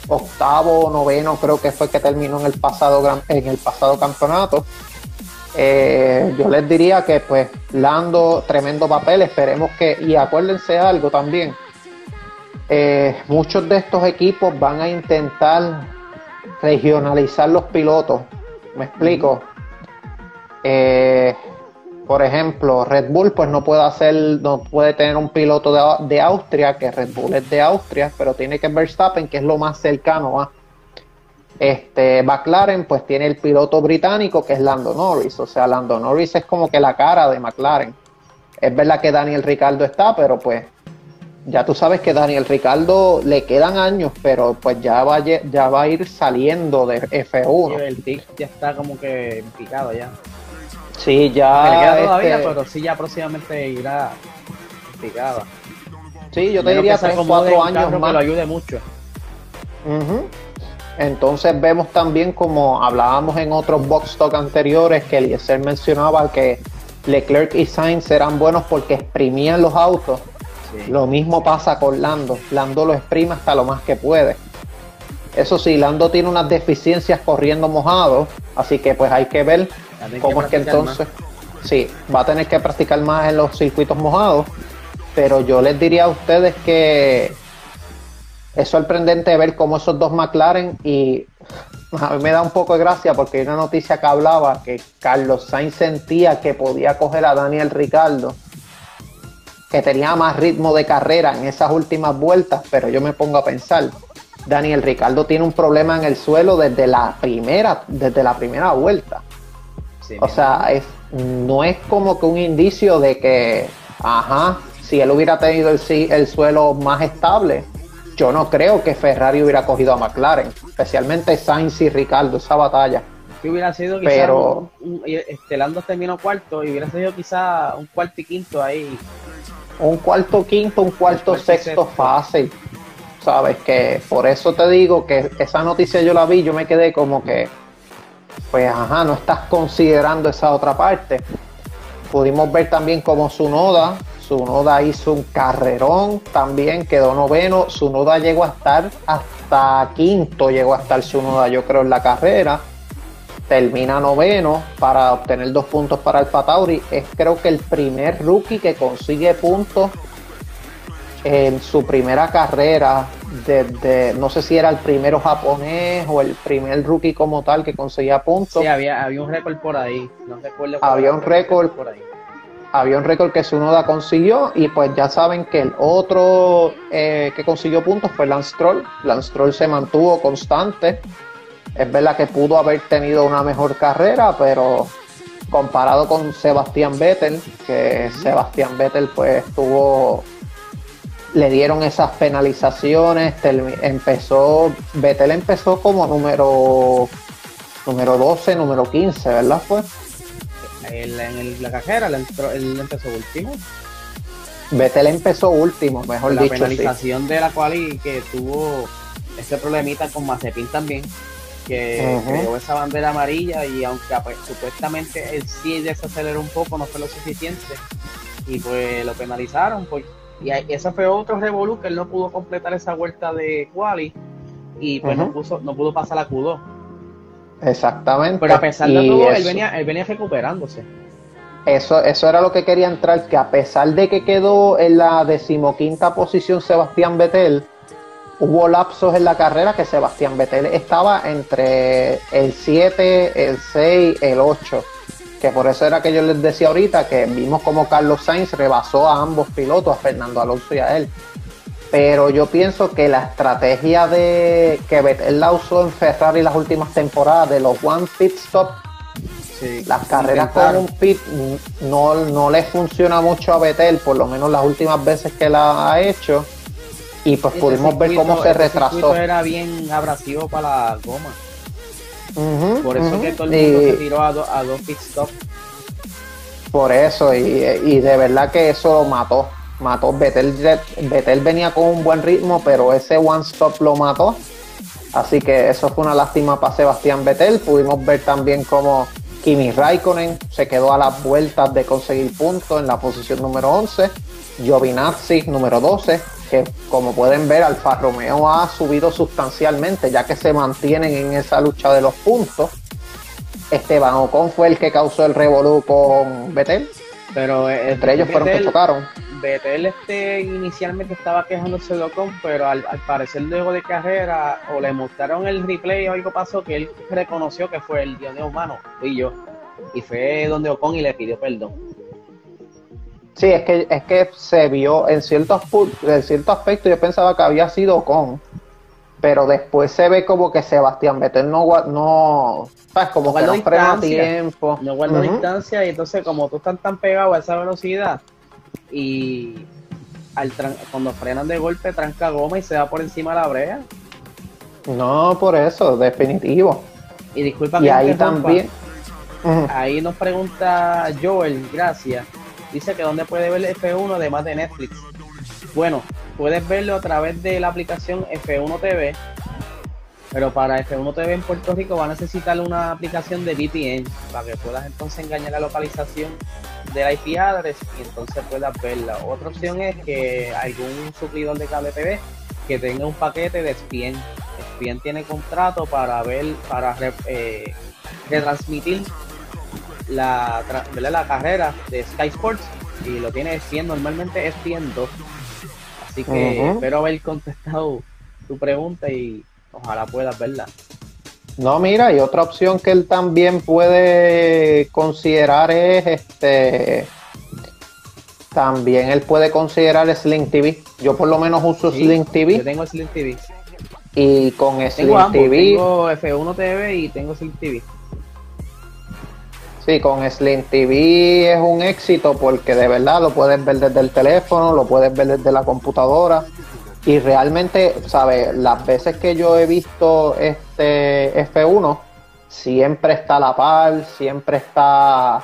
octavo 0.08 0.86
o 0.86 0.90
noveno, 0.90 1.36
creo 1.36 1.60
que 1.60 1.70
fue 1.70 1.88
que 1.88 2.00
terminó 2.00 2.40
en 2.40 2.46
el 2.46 2.54
pasado, 2.54 3.22
en 3.28 3.46
el 3.46 3.58
pasado 3.58 3.98
campeonato. 3.98 4.64
Eh, 5.54 6.34
yo 6.38 6.48
les 6.48 6.66
diría 6.66 7.04
que 7.04 7.20
pues 7.20 7.48
Lando, 7.72 8.42
tremendo 8.46 8.88
papel, 8.88 9.22
esperemos 9.22 9.70
que, 9.78 9.98
y 10.00 10.16
acuérdense 10.16 10.78
algo 10.78 11.10
también, 11.10 11.54
eh, 12.68 13.16
muchos 13.28 13.68
de 13.68 13.76
estos 13.76 14.04
equipos 14.04 14.58
van 14.58 14.80
a 14.80 14.88
intentar 14.88 15.86
regionalizar 16.60 17.48
los 17.48 17.64
pilotos 17.64 18.22
me 18.74 18.86
explico. 18.86 19.42
Eh, 20.62 21.34
por 22.06 22.22
ejemplo, 22.22 22.84
Red 22.84 23.10
Bull 23.10 23.32
pues 23.32 23.48
no 23.48 23.62
puede 23.62 23.82
hacer, 23.82 24.14
no 24.14 24.62
puede 24.62 24.94
tener 24.94 25.16
un 25.16 25.28
piloto 25.30 25.72
de, 26.06 26.20
Austria, 26.20 26.76
que 26.76 26.90
Red 26.90 27.14
Bull 27.14 27.34
es 27.34 27.48
de 27.48 27.60
Austria, 27.60 28.10
pero 28.16 28.34
tiene 28.34 28.58
que 28.58 28.68
Verstappen, 28.68 29.28
que 29.28 29.38
es 29.38 29.42
lo 29.42 29.58
más 29.58 29.78
cercano 29.78 30.40
a. 30.40 30.50
Este, 31.58 32.22
McLaren 32.22 32.86
pues 32.86 33.06
tiene 33.06 33.26
el 33.26 33.36
piloto 33.36 33.80
británico 33.80 34.44
que 34.44 34.54
es 34.54 34.60
Lando 34.60 34.94
Norris, 34.94 35.38
o 35.38 35.46
sea, 35.46 35.66
Lando 35.66 36.00
Norris 36.00 36.34
es 36.34 36.44
como 36.44 36.68
que 36.68 36.80
la 36.80 36.96
cara 36.96 37.30
de 37.30 37.38
McLaren. 37.38 37.94
Es 38.60 38.74
verdad 38.74 39.00
que 39.00 39.12
Daniel 39.12 39.42
Ricardo 39.42 39.84
está, 39.84 40.16
pero 40.16 40.38
pues 40.38 40.64
ya 41.46 41.64
tú 41.64 41.74
sabes 41.74 42.00
que 42.00 42.14
Daniel 42.14 42.44
Ricardo 42.44 43.20
le 43.24 43.44
quedan 43.44 43.76
años, 43.76 44.12
pero 44.22 44.54
pues 44.54 44.80
ya 44.80 45.02
va, 45.04 45.18
ya 45.18 45.68
va 45.68 45.82
a 45.82 45.88
ir 45.88 46.08
saliendo 46.08 46.86
de 46.86 47.02
F1. 47.02 47.80
el 47.80 48.02
TIC 48.02 48.22
ya 48.36 48.46
está 48.46 48.74
como 48.76 48.98
que 48.98 49.44
picado 49.58 49.92
ya. 49.92 50.10
Sí, 50.98 51.32
ya. 51.32 51.64
Le 51.64 51.80
queda 51.80 52.04
todavía, 52.04 52.36
este 52.36 52.48
pero 52.48 52.64
sí 52.64 52.80
ya 52.80 52.96
próximamente 52.96 53.68
irá 53.68 54.12
picado. 55.00 55.42
Sí, 56.30 56.52
yo 56.52 56.62
te 56.62 56.74
diría 56.74 56.96
tres 56.96 57.16
cuatro 57.26 57.62
años 57.62 57.90
más. 57.98 58.10
Que 58.10 58.12
lo 58.12 58.18
ayude 58.18 58.46
mucho. 58.46 58.78
Entonces 60.98 61.60
vemos 61.60 61.88
también 61.88 62.32
como 62.32 62.82
hablábamos 62.84 63.36
en 63.36 63.52
otros 63.52 63.86
box 63.88 64.16
talk 64.16 64.34
anteriores 64.34 65.04
que 65.04 65.18
Eliezer 65.18 65.58
mencionaba 65.58 66.30
que 66.30 66.60
Leclerc 67.06 67.54
y 67.56 67.66
Sainz 67.66 68.10
eran 68.10 68.38
buenos 68.38 68.62
porque 68.64 68.94
exprimían 68.94 69.60
los 69.60 69.74
autos 69.74 70.20
lo 70.88 71.06
mismo 71.06 71.42
pasa 71.42 71.78
con 71.78 72.00
Lando. 72.00 72.38
Lando 72.50 72.84
lo 72.84 72.94
exprime 72.94 73.34
hasta 73.34 73.54
lo 73.54 73.64
más 73.64 73.82
que 73.82 73.96
puede. 73.96 74.36
Eso 75.36 75.58
sí, 75.58 75.76
Lando 75.76 76.10
tiene 76.10 76.28
unas 76.28 76.48
deficiencias 76.48 77.20
corriendo 77.20 77.68
mojado, 77.68 78.28
así 78.54 78.78
que 78.78 78.94
pues 78.94 79.10
hay 79.10 79.26
que 79.26 79.42
ver 79.42 79.68
cómo 80.20 80.42
es 80.42 80.48
que 80.48 80.56
entonces, 80.56 81.08
sí, 81.64 81.90
va 82.14 82.20
a 82.20 82.26
tener 82.26 82.46
que 82.46 82.60
practicar 82.60 83.00
más 83.00 83.30
en 83.30 83.38
los 83.38 83.56
circuitos 83.56 83.96
mojados, 83.96 84.46
pero 85.14 85.40
yo 85.40 85.62
les 85.62 85.80
diría 85.80 86.04
a 86.04 86.08
ustedes 86.08 86.54
que 86.66 87.32
es 88.54 88.68
sorprendente 88.68 89.34
ver 89.38 89.56
cómo 89.56 89.78
esos 89.78 89.98
dos 89.98 90.12
McLaren 90.12 90.76
y 90.84 91.26
a 91.98 92.16
mí 92.16 92.22
me 92.22 92.30
da 92.30 92.42
un 92.42 92.50
poco 92.50 92.74
de 92.74 92.80
gracia 92.80 93.14
porque 93.14 93.38
hay 93.38 93.46
una 93.46 93.56
noticia 93.56 93.98
que 93.98 94.06
hablaba 94.06 94.62
que 94.62 94.82
Carlos 94.98 95.46
Sainz 95.46 95.74
sentía 95.74 96.40
que 96.40 96.52
podía 96.52 96.98
coger 96.98 97.24
a 97.24 97.34
Daniel 97.34 97.70
Ricardo 97.70 98.34
que 99.72 99.80
tenía 99.80 100.14
más 100.14 100.36
ritmo 100.36 100.74
de 100.74 100.84
carrera 100.84 101.34
en 101.36 101.46
esas 101.46 101.70
últimas 101.72 102.16
vueltas, 102.16 102.62
pero 102.70 102.90
yo 102.90 103.00
me 103.00 103.14
pongo 103.14 103.38
a 103.38 103.44
pensar, 103.44 103.90
Daniel 104.44 104.82
Ricardo 104.82 105.24
tiene 105.24 105.44
un 105.44 105.52
problema 105.52 105.96
en 105.96 106.04
el 106.04 106.14
suelo 106.14 106.58
desde 106.58 106.86
la 106.86 107.16
primera, 107.20 107.84
desde 107.88 108.22
la 108.22 108.36
primera 108.36 108.72
vuelta. 108.72 109.22
o 110.20 110.28
sea, 110.28 110.66
es, 110.70 110.84
no 111.12 111.64
es 111.64 111.78
como 111.88 112.20
que 112.20 112.26
un 112.26 112.36
indicio 112.36 113.00
de 113.00 113.18
que, 113.18 113.66
ajá, 114.00 114.58
si 114.82 115.00
él 115.00 115.10
hubiera 115.10 115.38
tenido 115.38 115.70
el, 115.70 115.80
el 115.88 116.26
suelo 116.26 116.74
más 116.74 117.00
estable, 117.00 117.64
yo 118.14 118.30
no 118.30 118.50
creo 118.50 118.82
que 118.84 118.94
Ferrari 118.94 119.42
hubiera 119.42 119.64
cogido 119.64 119.94
a 119.94 119.96
McLaren, 119.96 120.48
especialmente 120.68 121.34
Sainz 121.38 121.80
y 121.80 121.88
Ricardo, 121.88 122.36
esa 122.36 122.56
batalla. 122.56 123.02
Que 123.40 123.48
hubiera 123.48 123.72
sido 123.72 123.98
quizá 123.98 124.10
pero, 124.10 124.70
este, 125.06 125.56
Lando 125.56 125.80
terminó 125.80 126.18
cuarto 126.18 126.62
y 126.62 126.70
hubiera 126.70 126.90
sido 126.90 127.14
quizá 127.14 127.74
un 127.76 127.86
cuarto 127.86 128.20
y 128.20 128.24
quinto 128.24 128.62
ahí 128.62 128.98
un 129.78 129.96
cuarto 129.98 130.46
quinto, 130.46 130.82
un 130.82 130.90
cuarto 130.90 131.36
sexto 131.36 131.86
fácil. 131.86 132.50
Sabes 133.22 133.58
que 133.58 134.02
por 134.08 134.26
eso 134.26 134.52
te 134.52 134.68
digo 134.68 135.06
que 135.06 135.30
esa 135.38 135.62
noticia 135.62 136.02
yo 136.02 136.12
la 136.12 136.26
vi, 136.26 136.42
yo 136.42 136.52
me 136.52 136.66
quedé 136.66 136.92
como 136.92 137.22
que, 137.22 137.48
pues 138.50 138.68
ajá, 138.68 139.04
no 139.04 139.14
estás 139.14 139.40
considerando 139.48 140.28
esa 140.28 140.52
otra 140.52 140.76
parte. 140.76 141.20
Pudimos 142.10 142.50
ver 142.50 142.68
también 142.68 143.00
como 143.00 143.30
Sunoda, 143.30 143.96
Sunoda 144.20 144.82
hizo 144.82 145.12
un 145.12 145.22
carrerón, 145.24 146.20
también 146.32 146.86
quedó 146.86 147.14
noveno, 147.14 147.70
Sunoda 147.70 148.18
llegó 148.18 148.44
a 148.44 148.48
estar 148.48 148.90
hasta 149.06 149.90
quinto, 149.94 150.50
llegó 150.50 150.74
a 150.74 150.78
estar 150.78 151.02
Sunoda 151.02 151.48
yo 151.48 151.64
creo 151.64 151.82
en 151.82 151.90
la 151.90 152.02
carrera 152.02 152.60
termina 153.48 154.00
noveno 154.00 154.62
para 154.78 155.12
obtener 155.12 155.52
dos 155.52 155.66
puntos 155.66 155.98
para 156.00 156.20
el 156.20 156.26
Tauri. 156.26 156.82
Es 156.90 157.04
creo 157.16 157.40
que 157.40 157.48
el 157.48 157.58
primer 157.58 158.22
rookie 158.24 158.58
que 158.58 158.74
consigue 158.74 159.34
puntos 159.34 159.90
en 161.24 161.60
su 161.60 161.86
primera 161.86 162.28
carrera 162.28 163.06
desde, 163.46 164.14
no 164.14 164.28
sé 164.28 164.42
si 164.42 164.56
era 164.56 164.68
el 164.68 164.76
primero 164.76 165.20
japonés 165.20 166.06
o 166.08 166.20
el 166.20 166.34
primer 166.44 166.84
rookie 166.84 167.14
como 167.14 167.42
tal 167.42 167.64
que 167.64 167.74
conseguía 167.74 168.22
puntos. 168.22 168.62
Sí, 168.62 168.66
había, 168.66 169.02
había 169.02 169.22
un 169.22 169.30
récord 169.30 169.56
por 169.58 169.76
ahí, 169.76 170.10
no 170.26 170.36
recuerdo. 170.36 170.78
Había 170.82 171.12
un 171.12 171.22
récord 171.22 171.70
por 171.70 171.88
ahí. 171.88 172.02
Había 172.72 172.96
un 172.96 173.04
récord 173.04 173.32
que 173.32 173.44
Sunoda 173.44 173.84
consiguió 173.84 174.50
y 174.54 174.68
pues 174.68 174.94
ya 174.96 175.08
saben 175.08 175.44
que 175.44 175.60
el 175.60 175.74
otro 175.78 176.72
eh, 176.90 177.30
que 177.36 177.44
consiguió 177.44 177.84
puntos 177.84 178.10
fue 178.12 178.26
Lance 178.26 178.54
Troll. 178.56 178.82
Lance 179.04 179.30
Troll 179.30 179.52
se 179.52 179.68
mantuvo 179.68 180.20
constante. 180.22 181.00
Es 181.74 181.90
verdad 181.90 182.16
que 182.16 182.26
pudo 182.26 182.58
haber 182.58 182.80
tenido 182.88 183.24
una 183.24 183.42
mejor 183.42 183.76
carrera, 183.76 184.36
pero 184.36 184.86
comparado 185.50 186.08
con 186.08 186.32
Sebastián 186.32 186.98
Vettel, 186.98 187.40
que 187.66 188.10
Sebastián 188.22 188.76
Vettel 188.78 189.08
pues 189.14 189.44
tuvo 189.54 190.24
le 191.34 191.48
dieron 191.48 191.82
esas 191.82 192.10
penalizaciones, 192.12 193.34
empezó, 193.42 194.72
Vettel 194.94 195.30
empezó 195.30 195.80
como 195.80 196.06
número 196.06 197.08
número 197.86 198.18
12, 198.18 198.56
número 198.56 198.90
15, 198.90 199.28
¿verdad? 199.28 199.62
Fue. 199.66 199.82
en 200.90 201.62
la 201.62 201.70
carrera 201.70 202.08
él, 202.08 202.78
empezó 202.80 203.08
último. 203.08 203.52
Vettel 204.70 205.06
empezó 205.06 205.50
último, 205.50 206.02
mejor 206.04 206.34
la 206.34 206.42
dicho. 206.42 206.54
La 206.54 206.60
penalización 206.68 207.28
de 207.28 207.40
la 207.40 207.50
cual 207.50 207.74
y 207.74 207.98
que 207.98 208.22
tuvo 208.32 208.86
ese 209.38 209.58
problemita 209.58 210.08
con 210.08 210.26
Mazepin 210.26 210.66
también, 210.68 211.02
que 211.72 212.20
creó 212.26 212.56
esa 212.56 212.74
bandera 212.74 213.10
amarilla 213.10 213.64
y 213.64 213.82
aunque 213.84 214.14
pues, 214.22 214.36
supuestamente 214.46 215.36
él 215.36 215.48
sí 215.48 215.80
desaceleró 215.80 216.40
un 216.40 216.48
poco, 216.48 216.76
no 216.76 216.84
fue 216.84 217.00
lo 217.00 217.06
suficiente 217.06 217.74
y 218.46 218.58
pues 218.58 219.06
lo 219.06 219.14
penalizaron 219.14 219.86
porque 219.86 220.08
y 220.44 220.50
ese 220.50 220.90
fue 220.92 221.06
otro 221.06 221.38
revolú 221.38 221.80
que 221.80 221.88
él 221.88 221.94
no 221.94 222.08
pudo 222.08 222.30
completar 222.30 222.74
esa 222.74 222.94
vuelta 222.94 223.32
de 223.32 223.70
quali 223.72 224.12
y 224.80 225.00
pues 225.00 225.16
no, 225.16 225.32
no 225.62 225.76
pudo 225.76 225.94
pasar 225.94 226.16
la 226.16 226.28
Q2. 226.28 226.58
Exactamente. 227.62 228.38
Pero 228.40 228.54
a 228.54 228.60
pesar 228.60 228.90
de 228.90 229.06
todo, 229.06 229.30
él 229.30 229.44
venía, 229.44 229.78
él 229.78 229.84
venía 229.84 230.04
recuperándose. 230.04 230.82
Eso, 231.64 232.02
eso 232.02 232.28
era 232.28 232.40
lo 232.40 232.50
que 232.50 232.64
quería 232.64 232.88
entrar, 232.88 233.28
que 233.28 233.36
a 233.36 233.52
pesar 233.52 233.94
de 233.94 234.08
que 234.08 234.24
quedó 234.24 234.80
en 234.80 234.98
la 234.98 235.24
decimoquinta 235.24 236.12
posición 236.12 236.60
Sebastián 236.60 237.16
Vettel, 237.16 237.64
hubo 238.40 238.68
lapsos 238.68 239.14
en 239.14 239.24
la 239.24 239.36
carrera 239.36 239.74
que 239.74 239.84
Sebastián 239.84 240.36
Vettel 240.36 240.66
estaba 240.66 241.22
entre 241.24 242.20
el 242.32 242.52
7, 242.52 243.48
el 243.48 243.58
6, 243.58 244.22
el 244.22 244.40
8 244.40 244.84
que 245.42 245.50
por 245.50 245.66
eso 245.66 245.84
era 245.84 246.00
que 246.00 246.12
yo 246.12 246.22
les 246.22 246.40
decía 246.40 246.68
ahorita 246.68 247.08
que 247.08 247.26
vimos 247.26 247.62
como 247.62 247.88
Carlos 247.88 248.22
Sainz 248.22 248.52
rebasó 248.52 249.08
a 249.08 249.20
ambos 249.20 249.48
pilotos, 249.48 249.96
a 249.96 250.00
Fernando 250.00 250.40
Alonso 250.40 250.72
y 250.72 250.78
a 250.78 250.96
él. 250.96 251.10
Pero 251.90 252.30
yo 252.30 252.46
pienso 252.46 252.92
que 252.92 253.08
la 253.08 253.24
estrategia 253.24 254.06
de 254.06 254.80
que 254.88 255.02
Vettel 255.02 255.40
la 255.40 255.50
usó 255.50 255.82
en 255.82 255.90
Ferrari 255.90 256.42
las 256.42 256.54
últimas 256.54 256.94
temporadas 256.94 257.50
de 257.50 257.58
los 257.58 257.76
one 257.82 258.06
pit 258.16 258.36
stop, 258.36 258.70
las 259.86 260.06
carreras 260.06 260.52
con 260.52 260.76
un 260.76 260.86
pit 260.86 261.18
no, 261.80 262.14
no 262.14 262.48
le 262.48 262.62
funciona 262.62 263.20
mucho 263.20 263.52
a 263.52 263.58
Vettel, 263.58 263.98
por 263.98 264.16
lo 264.16 264.28
menos 264.28 264.48
las 264.48 264.64
últimas 264.64 265.04
veces 265.04 265.32
que 265.32 265.48
la 265.48 265.92
ha 265.92 266.00
hecho. 266.00 266.44
Y 267.24 267.36
pues 267.36 267.54
pudimos 267.54 267.96
ver 267.98 268.14
cómo 268.14 268.42
se 268.42 268.52
retrasó. 268.52 269.14
Era 269.14 269.42
bien 269.42 269.90
abrasivo 269.90 270.48
para 270.48 270.68
la 270.68 270.98
goma. 271.04 271.30
Por 272.82 272.96
eso 272.96 273.20
que 273.20 273.32
todo 273.32 273.52
el 273.52 273.72
mundo 273.72 273.80
se 273.80 273.92
tiró 273.94 274.22
a, 274.22 274.32
dos 274.32 274.80
pit 274.80 274.98
stops. 274.98 275.32
Por 276.70 276.90
eso, 276.90 277.34
y, 277.34 278.00
de 278.00 278.16
verdad 278.16 278.50
que 278.50 278.70
eso 278.70 279.04
mató. 279.04 279.48
Mató. 279.78 280.12
Betel, 280.12 280.52
Betel 281.02 281.40
venía 281.40 281.72
con 281.72 281.84
un 281.84 282.04
buen 282.04 282.22
ritmo, 282.22 282.62
pero 282.64 282.92
ese 282.92 283.16
one 283.16 283.42
stop 283.42 283.80
lo 283.80 283.96
mató. 283.96 284.36
Así 285.12 285.40
que 285.40 285.68
eso 285.68 285.90
fue 285.90 286.04
una 286.04 286.14
lástima 286.14 286.58
para 286.58 286.74
Sebastián 286.74 287.24
Betel. 287.24 287.60
Pudimos 287.60 288.04
ver 288.04 288.24
también 288.24 288.64
como 288.64 289.06
Kimi 289.44 289.72
Raikkonen 289.72 290.38
se 290.50 290.68
quedó 290.68 290.92
a 290.92 290.98
las 290.98 291.22
vueltas 291.22 291.74
de 291.74 291.84
conseguir 291.84 292.36
puntos 292.36 292.80
en 292.80 292.86
la 292.86 292.98
posición 292.98 293.42
número 293.42 293.70
11. 293.70 294.10
Giovinazzi 294.58 295.42
número 295.42 295.80
12 295.80 296.20
que 296.52 296.64
como 296.90 297.14
pueden 297.14 297.48
ver 297.48 297.62
Alfa 297.62 297.94
Romeo 297.94 298.46
ha 298.46 298.68
subido 298.68 299.10
sustancialmente 299.10 300.10
ya 300.10 300.26
que 300.26 300.36
se 300.36 300.52
mantienen 300.52 301.14
en 301.14 301.32
esa 301.32 301.62
lucha 301.62 301.94
de 301.94 302.02
los 302.02 302.12
puntos. 302.12 302.70
Esteban 303.70 304.12
Ocon 304.12 304.52
fue 304.52 304.68
el 304.68 304.76
que 304.76 304.92
causó 304.92 305.24
el 305.24 305.34
revolú 305.34 305.82
con 305.86 306.54
Betel, 306.54 306.90
pero 307.32 307.70
eh, 307.70 307.92
entre 307.92 308.12
ellos 308.12 308.28
fueron 308.30 308.48
que 308.50 308.62
chocaron. 308.62 309.08
Betel 309.40 309.86
este, 309.86 310.42
inicialmente 310.42 311.14
estaba 311.14 311.46
quejándose 311.46 311.96
de 311.96 312.02
Ocon, 312.02 312.38
pero 312.42 312.68
al, 312.68 312.84
parecer 313.06 313.40
luego 313.40 313.72
de 313.72 313.80
carrera 313.80 314.60
o 314.76 314.78
le 314.78 314.92
mostraron 314.92 315.48
el 315.48 315.66
replay 315.66 316.06
o 316.08 316.12
algo 316.12 316.32
pasó 316.32 316.62
que 316.62 316.76
él 316.76 316.90
reconoció 317.08 317.70
que 317.70 317.80
fue 317.80 318.02
el 318.02 318.18
dios 318.18 318.34
de 318.34 318.42
humano, 318.42 318.76
fui 319.00 319.16
yo, 319.16 319.32
y 319.94 320.02
fue 320.02 320.48
donde 320.48 320.68
Ocon 320.68 320.96
y 320.96 321.00
le 321.00 321.14
pidió 321.14 321.40
perdón. 321.40 321.72
Sí, 323.34 323.46
es 323.46 323.62
que, 323.62 323.86
es 323.88 324.04
que 324.04 324.30
se 324.36 324.68
vio 324.68 325.08
en 325.08 325.22
ciertos 325.22 325.62
en 326.02 326.22
cierto 326.22 326.52
aspecto 326.52 326.88
yo 326.88 326.98
pensaba 327.00 327.34
que 327.34 327.42
había 327.42 327.68
sido 327.68 328.04
con, 328.04 328.40
pero 329.20 329.46
después 329.46 329.90
se 329.90 330.08
ve 330.08 330.24
como 330.24 330.52
que 330.52 330.62
Sebastián 330.62 331.18
Vettel 331.18 331.50
no 331.50 331.66
no 331.86 332.68
¿sabes? 332.92 333.08
como 333.10 333.34
que 333.34 333.42
no 333.42 333.54
frena 333.62 333.98
tiempo. 334.00 334.78
No 334.82 334.94
guarda 334.96 335.20
distancia 335.22 335.84
y 335.84 335.90
entonces 335.90 336.22
como 336.22 336.48
tú 336.48 336.56
estás 336.56 336.78
tan 336.80 336.98
pegado 336.98 337.32
a 337.32 337.38
esa 337.38 337.56
velocidad 337.56 338.20
y 338.90 339.64
al 340.34 340.52
cuando 340.90 341.12
frenan 341.12 341.48
de 341.48 341.58
golpe 341.58 341.92
tranca 341.92 342.30
goma 342.30 342.58
y 342.58 342.62
se 342.62 342.76
va 342.76 342.88
por 342.88 343.00
encima 343.00 343.34
de 343.34 343.40
la 343.40 343.48
brea. 343.48 343.80
No, 344.86 345.38
por 345.38 345.56
eso, 345.56 345.96
definitivo. 345.96 346.82
Y 347.34 347.42
disculpa 347.42 347.80
y 347.80 347.88
ahí 347.88 348.14
también. 348.14 348.68
Ahí 349.70 350.02
nos 350.02 350.16
pregunta 350.16 351.08
Joel, 351.20 351.66
gracias 351.72 352.26
dice 352.72 352.94
que 352.94 353.02
donde 353.02 353.24
puede 353.24 353.50
ver 353.50 353.76
F1 353.76 354.14
además 354.14 354.44
de 354.44 354.54
Netflix. 354.54 354.96
Bueno, 355.74 356.02
puedes 356.36 356.66
verlo 356.68 356.96
a 356.96 357.00
través 357.00 357.42
de 357.42 357.60
la 357.60 357.68
aplicación 357.68 358.26
F1 358.26 358.80
TV, 358.80 359.14
pero 360.30 360.52
para 360.52 360.84
F1 360.84 361.14
TV 361.14 361.34
en 361.34 361.42
Puerto 361.42 361.74
Rico 361.74 361.96
va 361.96 362.06
a 362.06 362.08
necesitar 362.08 362.58
una 362.60 362.92
aplicación 362.92 363.44
de 363.44 363.54
VPN 363.54 364.04
para 364.32 364.44
que 364.44 364.56
puedas 364.56 364.86
entonces 364.86 365.24
engañar 365.24 365.52
la 365.52 365.60
localización 365.60 366.32
del 366.94 367.12
IP 367.12 367.38
address 367.38 367.76
y 367.98 368.02
entonces 368.02 368.42
puedas 368.50 368.80
verla. 368.80 369.18
Otra 369.24 369.48
opción 369.48 369.80
es 369.80 369.96
que 370.04 370.54
algún 370.54 371.12
suplidor 371.18 371.58
de 371.58 371.66
cable 371.66 371.92
TV 371.92 372.18
que 372.68 372.78
tenga 372.78 373.06
un 373.06 373.14
paquete 373.14 373.62
de 373.62 373.74
SPN. 373.74 374.16
SPN 374.76 375.00
tiene 375.00 375.22
contrato 375.24 375.86
para 375.86 376.22
ver, 376.22 376.54
para 376.68 376.96
eh, 377.26 377.74
retransmitir 378.30 379.02
la, 380.08 380.62
la 380.96 381.26
carrera 381.26 381.74
de 381.88 382.02
Sky 382.02 382.28
Sports 382.28 382.62
y 383.06 383.18
lo 383.18 383.32
tiene 383.32 383.60
100, 383.60 383.86
normalmente 383.86 384.46
es 384.46 384.54
102. 384.62 385.08
Así 386.08 386.24
que 386.24 386.70
espero 386.70 386.98
haber 386.98 387.20
contestado 387.20 388.02
tu 388.46 388.58
pregunta 388.58 389.10
y 389.10 389.42
ojalá 389.72 390.06
puedas 390.06 390.38
verla. 390.38 390.66
No, 391.58 391.78
mira, 391.78 392.12
y 392.12 392.20
otra 392.20 392.42
opción 392.42 392.78
que 392.78 392.90
él 392.90 393.06
también 393.06 393.60
puede 393.60 394.88
considerar 394.88 395.70
es 395.70 396.06
este. 396.06 397.06
También 398.54 399.10
él 399.10 399.22
puede 399.22 399.50
considerar 399.50 400.14
Sling 400.14 400.50
TV. 400.50 400.82
Yo 401.00 401.16
por 401.16 401.28
lo 401.28 401.38
menos 401.38 401.62
uso 401.64 401.90
Sling 401.90 402.24
TV. 402.26 402.58
Yo 402.58 402.64
tengo 402.64 402.86
Sling 402.86 403.08
TV. 403.08 403.36
Y 404.14 404.50
con 404.52 404.78
Sling 404.90 405.32
TV. 405.32 405.58
Tengo 405.72 406.10
F1 406.10 406.56
TV 406.56 406.94
y 406.96 407.08
tengo 407.08 407.34
Sling 407.34 407.52
TV. 407.52 407.82
Sí, 409.84 410.00
con 410.00 410.28
Slim 410.30 410.62
TV 410.62 411.52
es 411.52 411.60
un 411.60 411.82
éxito 411.82 412.34
porque 412.34 412.76
de 412.76 412.86
verdad 412.86 413.20
lo 413.20 413.30
puedes 413.30 413.64
ver 413.64 413.78
desde 413.80 413.98
el 413.98 414.10
teléfono, 414.10 414.72
lo 414.72 414.86
puedes 414.86 415.12
ver 415.12 415.26
desde 415.26 415.50
la 415.50 415.64
computadora 415.64 416.44
y 417.04 417.18
realmente, 417.18 417.96
¿sabes? 418.06 418.54
Las 418.54 418.86
veces 418.86 419.16
que 419.16 419.34
yo 419.34 419.58
he 419.58 419.66
visto 419.66 420.36
este 420.38 421.34
F1, 421.52 421.98
siempre 422.48 423.14
está 423.14 423.36
a 423.36 423.40
la 423.40 423.56
par, 423.56 424.04
siempre 424.04 424.58
está 424.58 425.42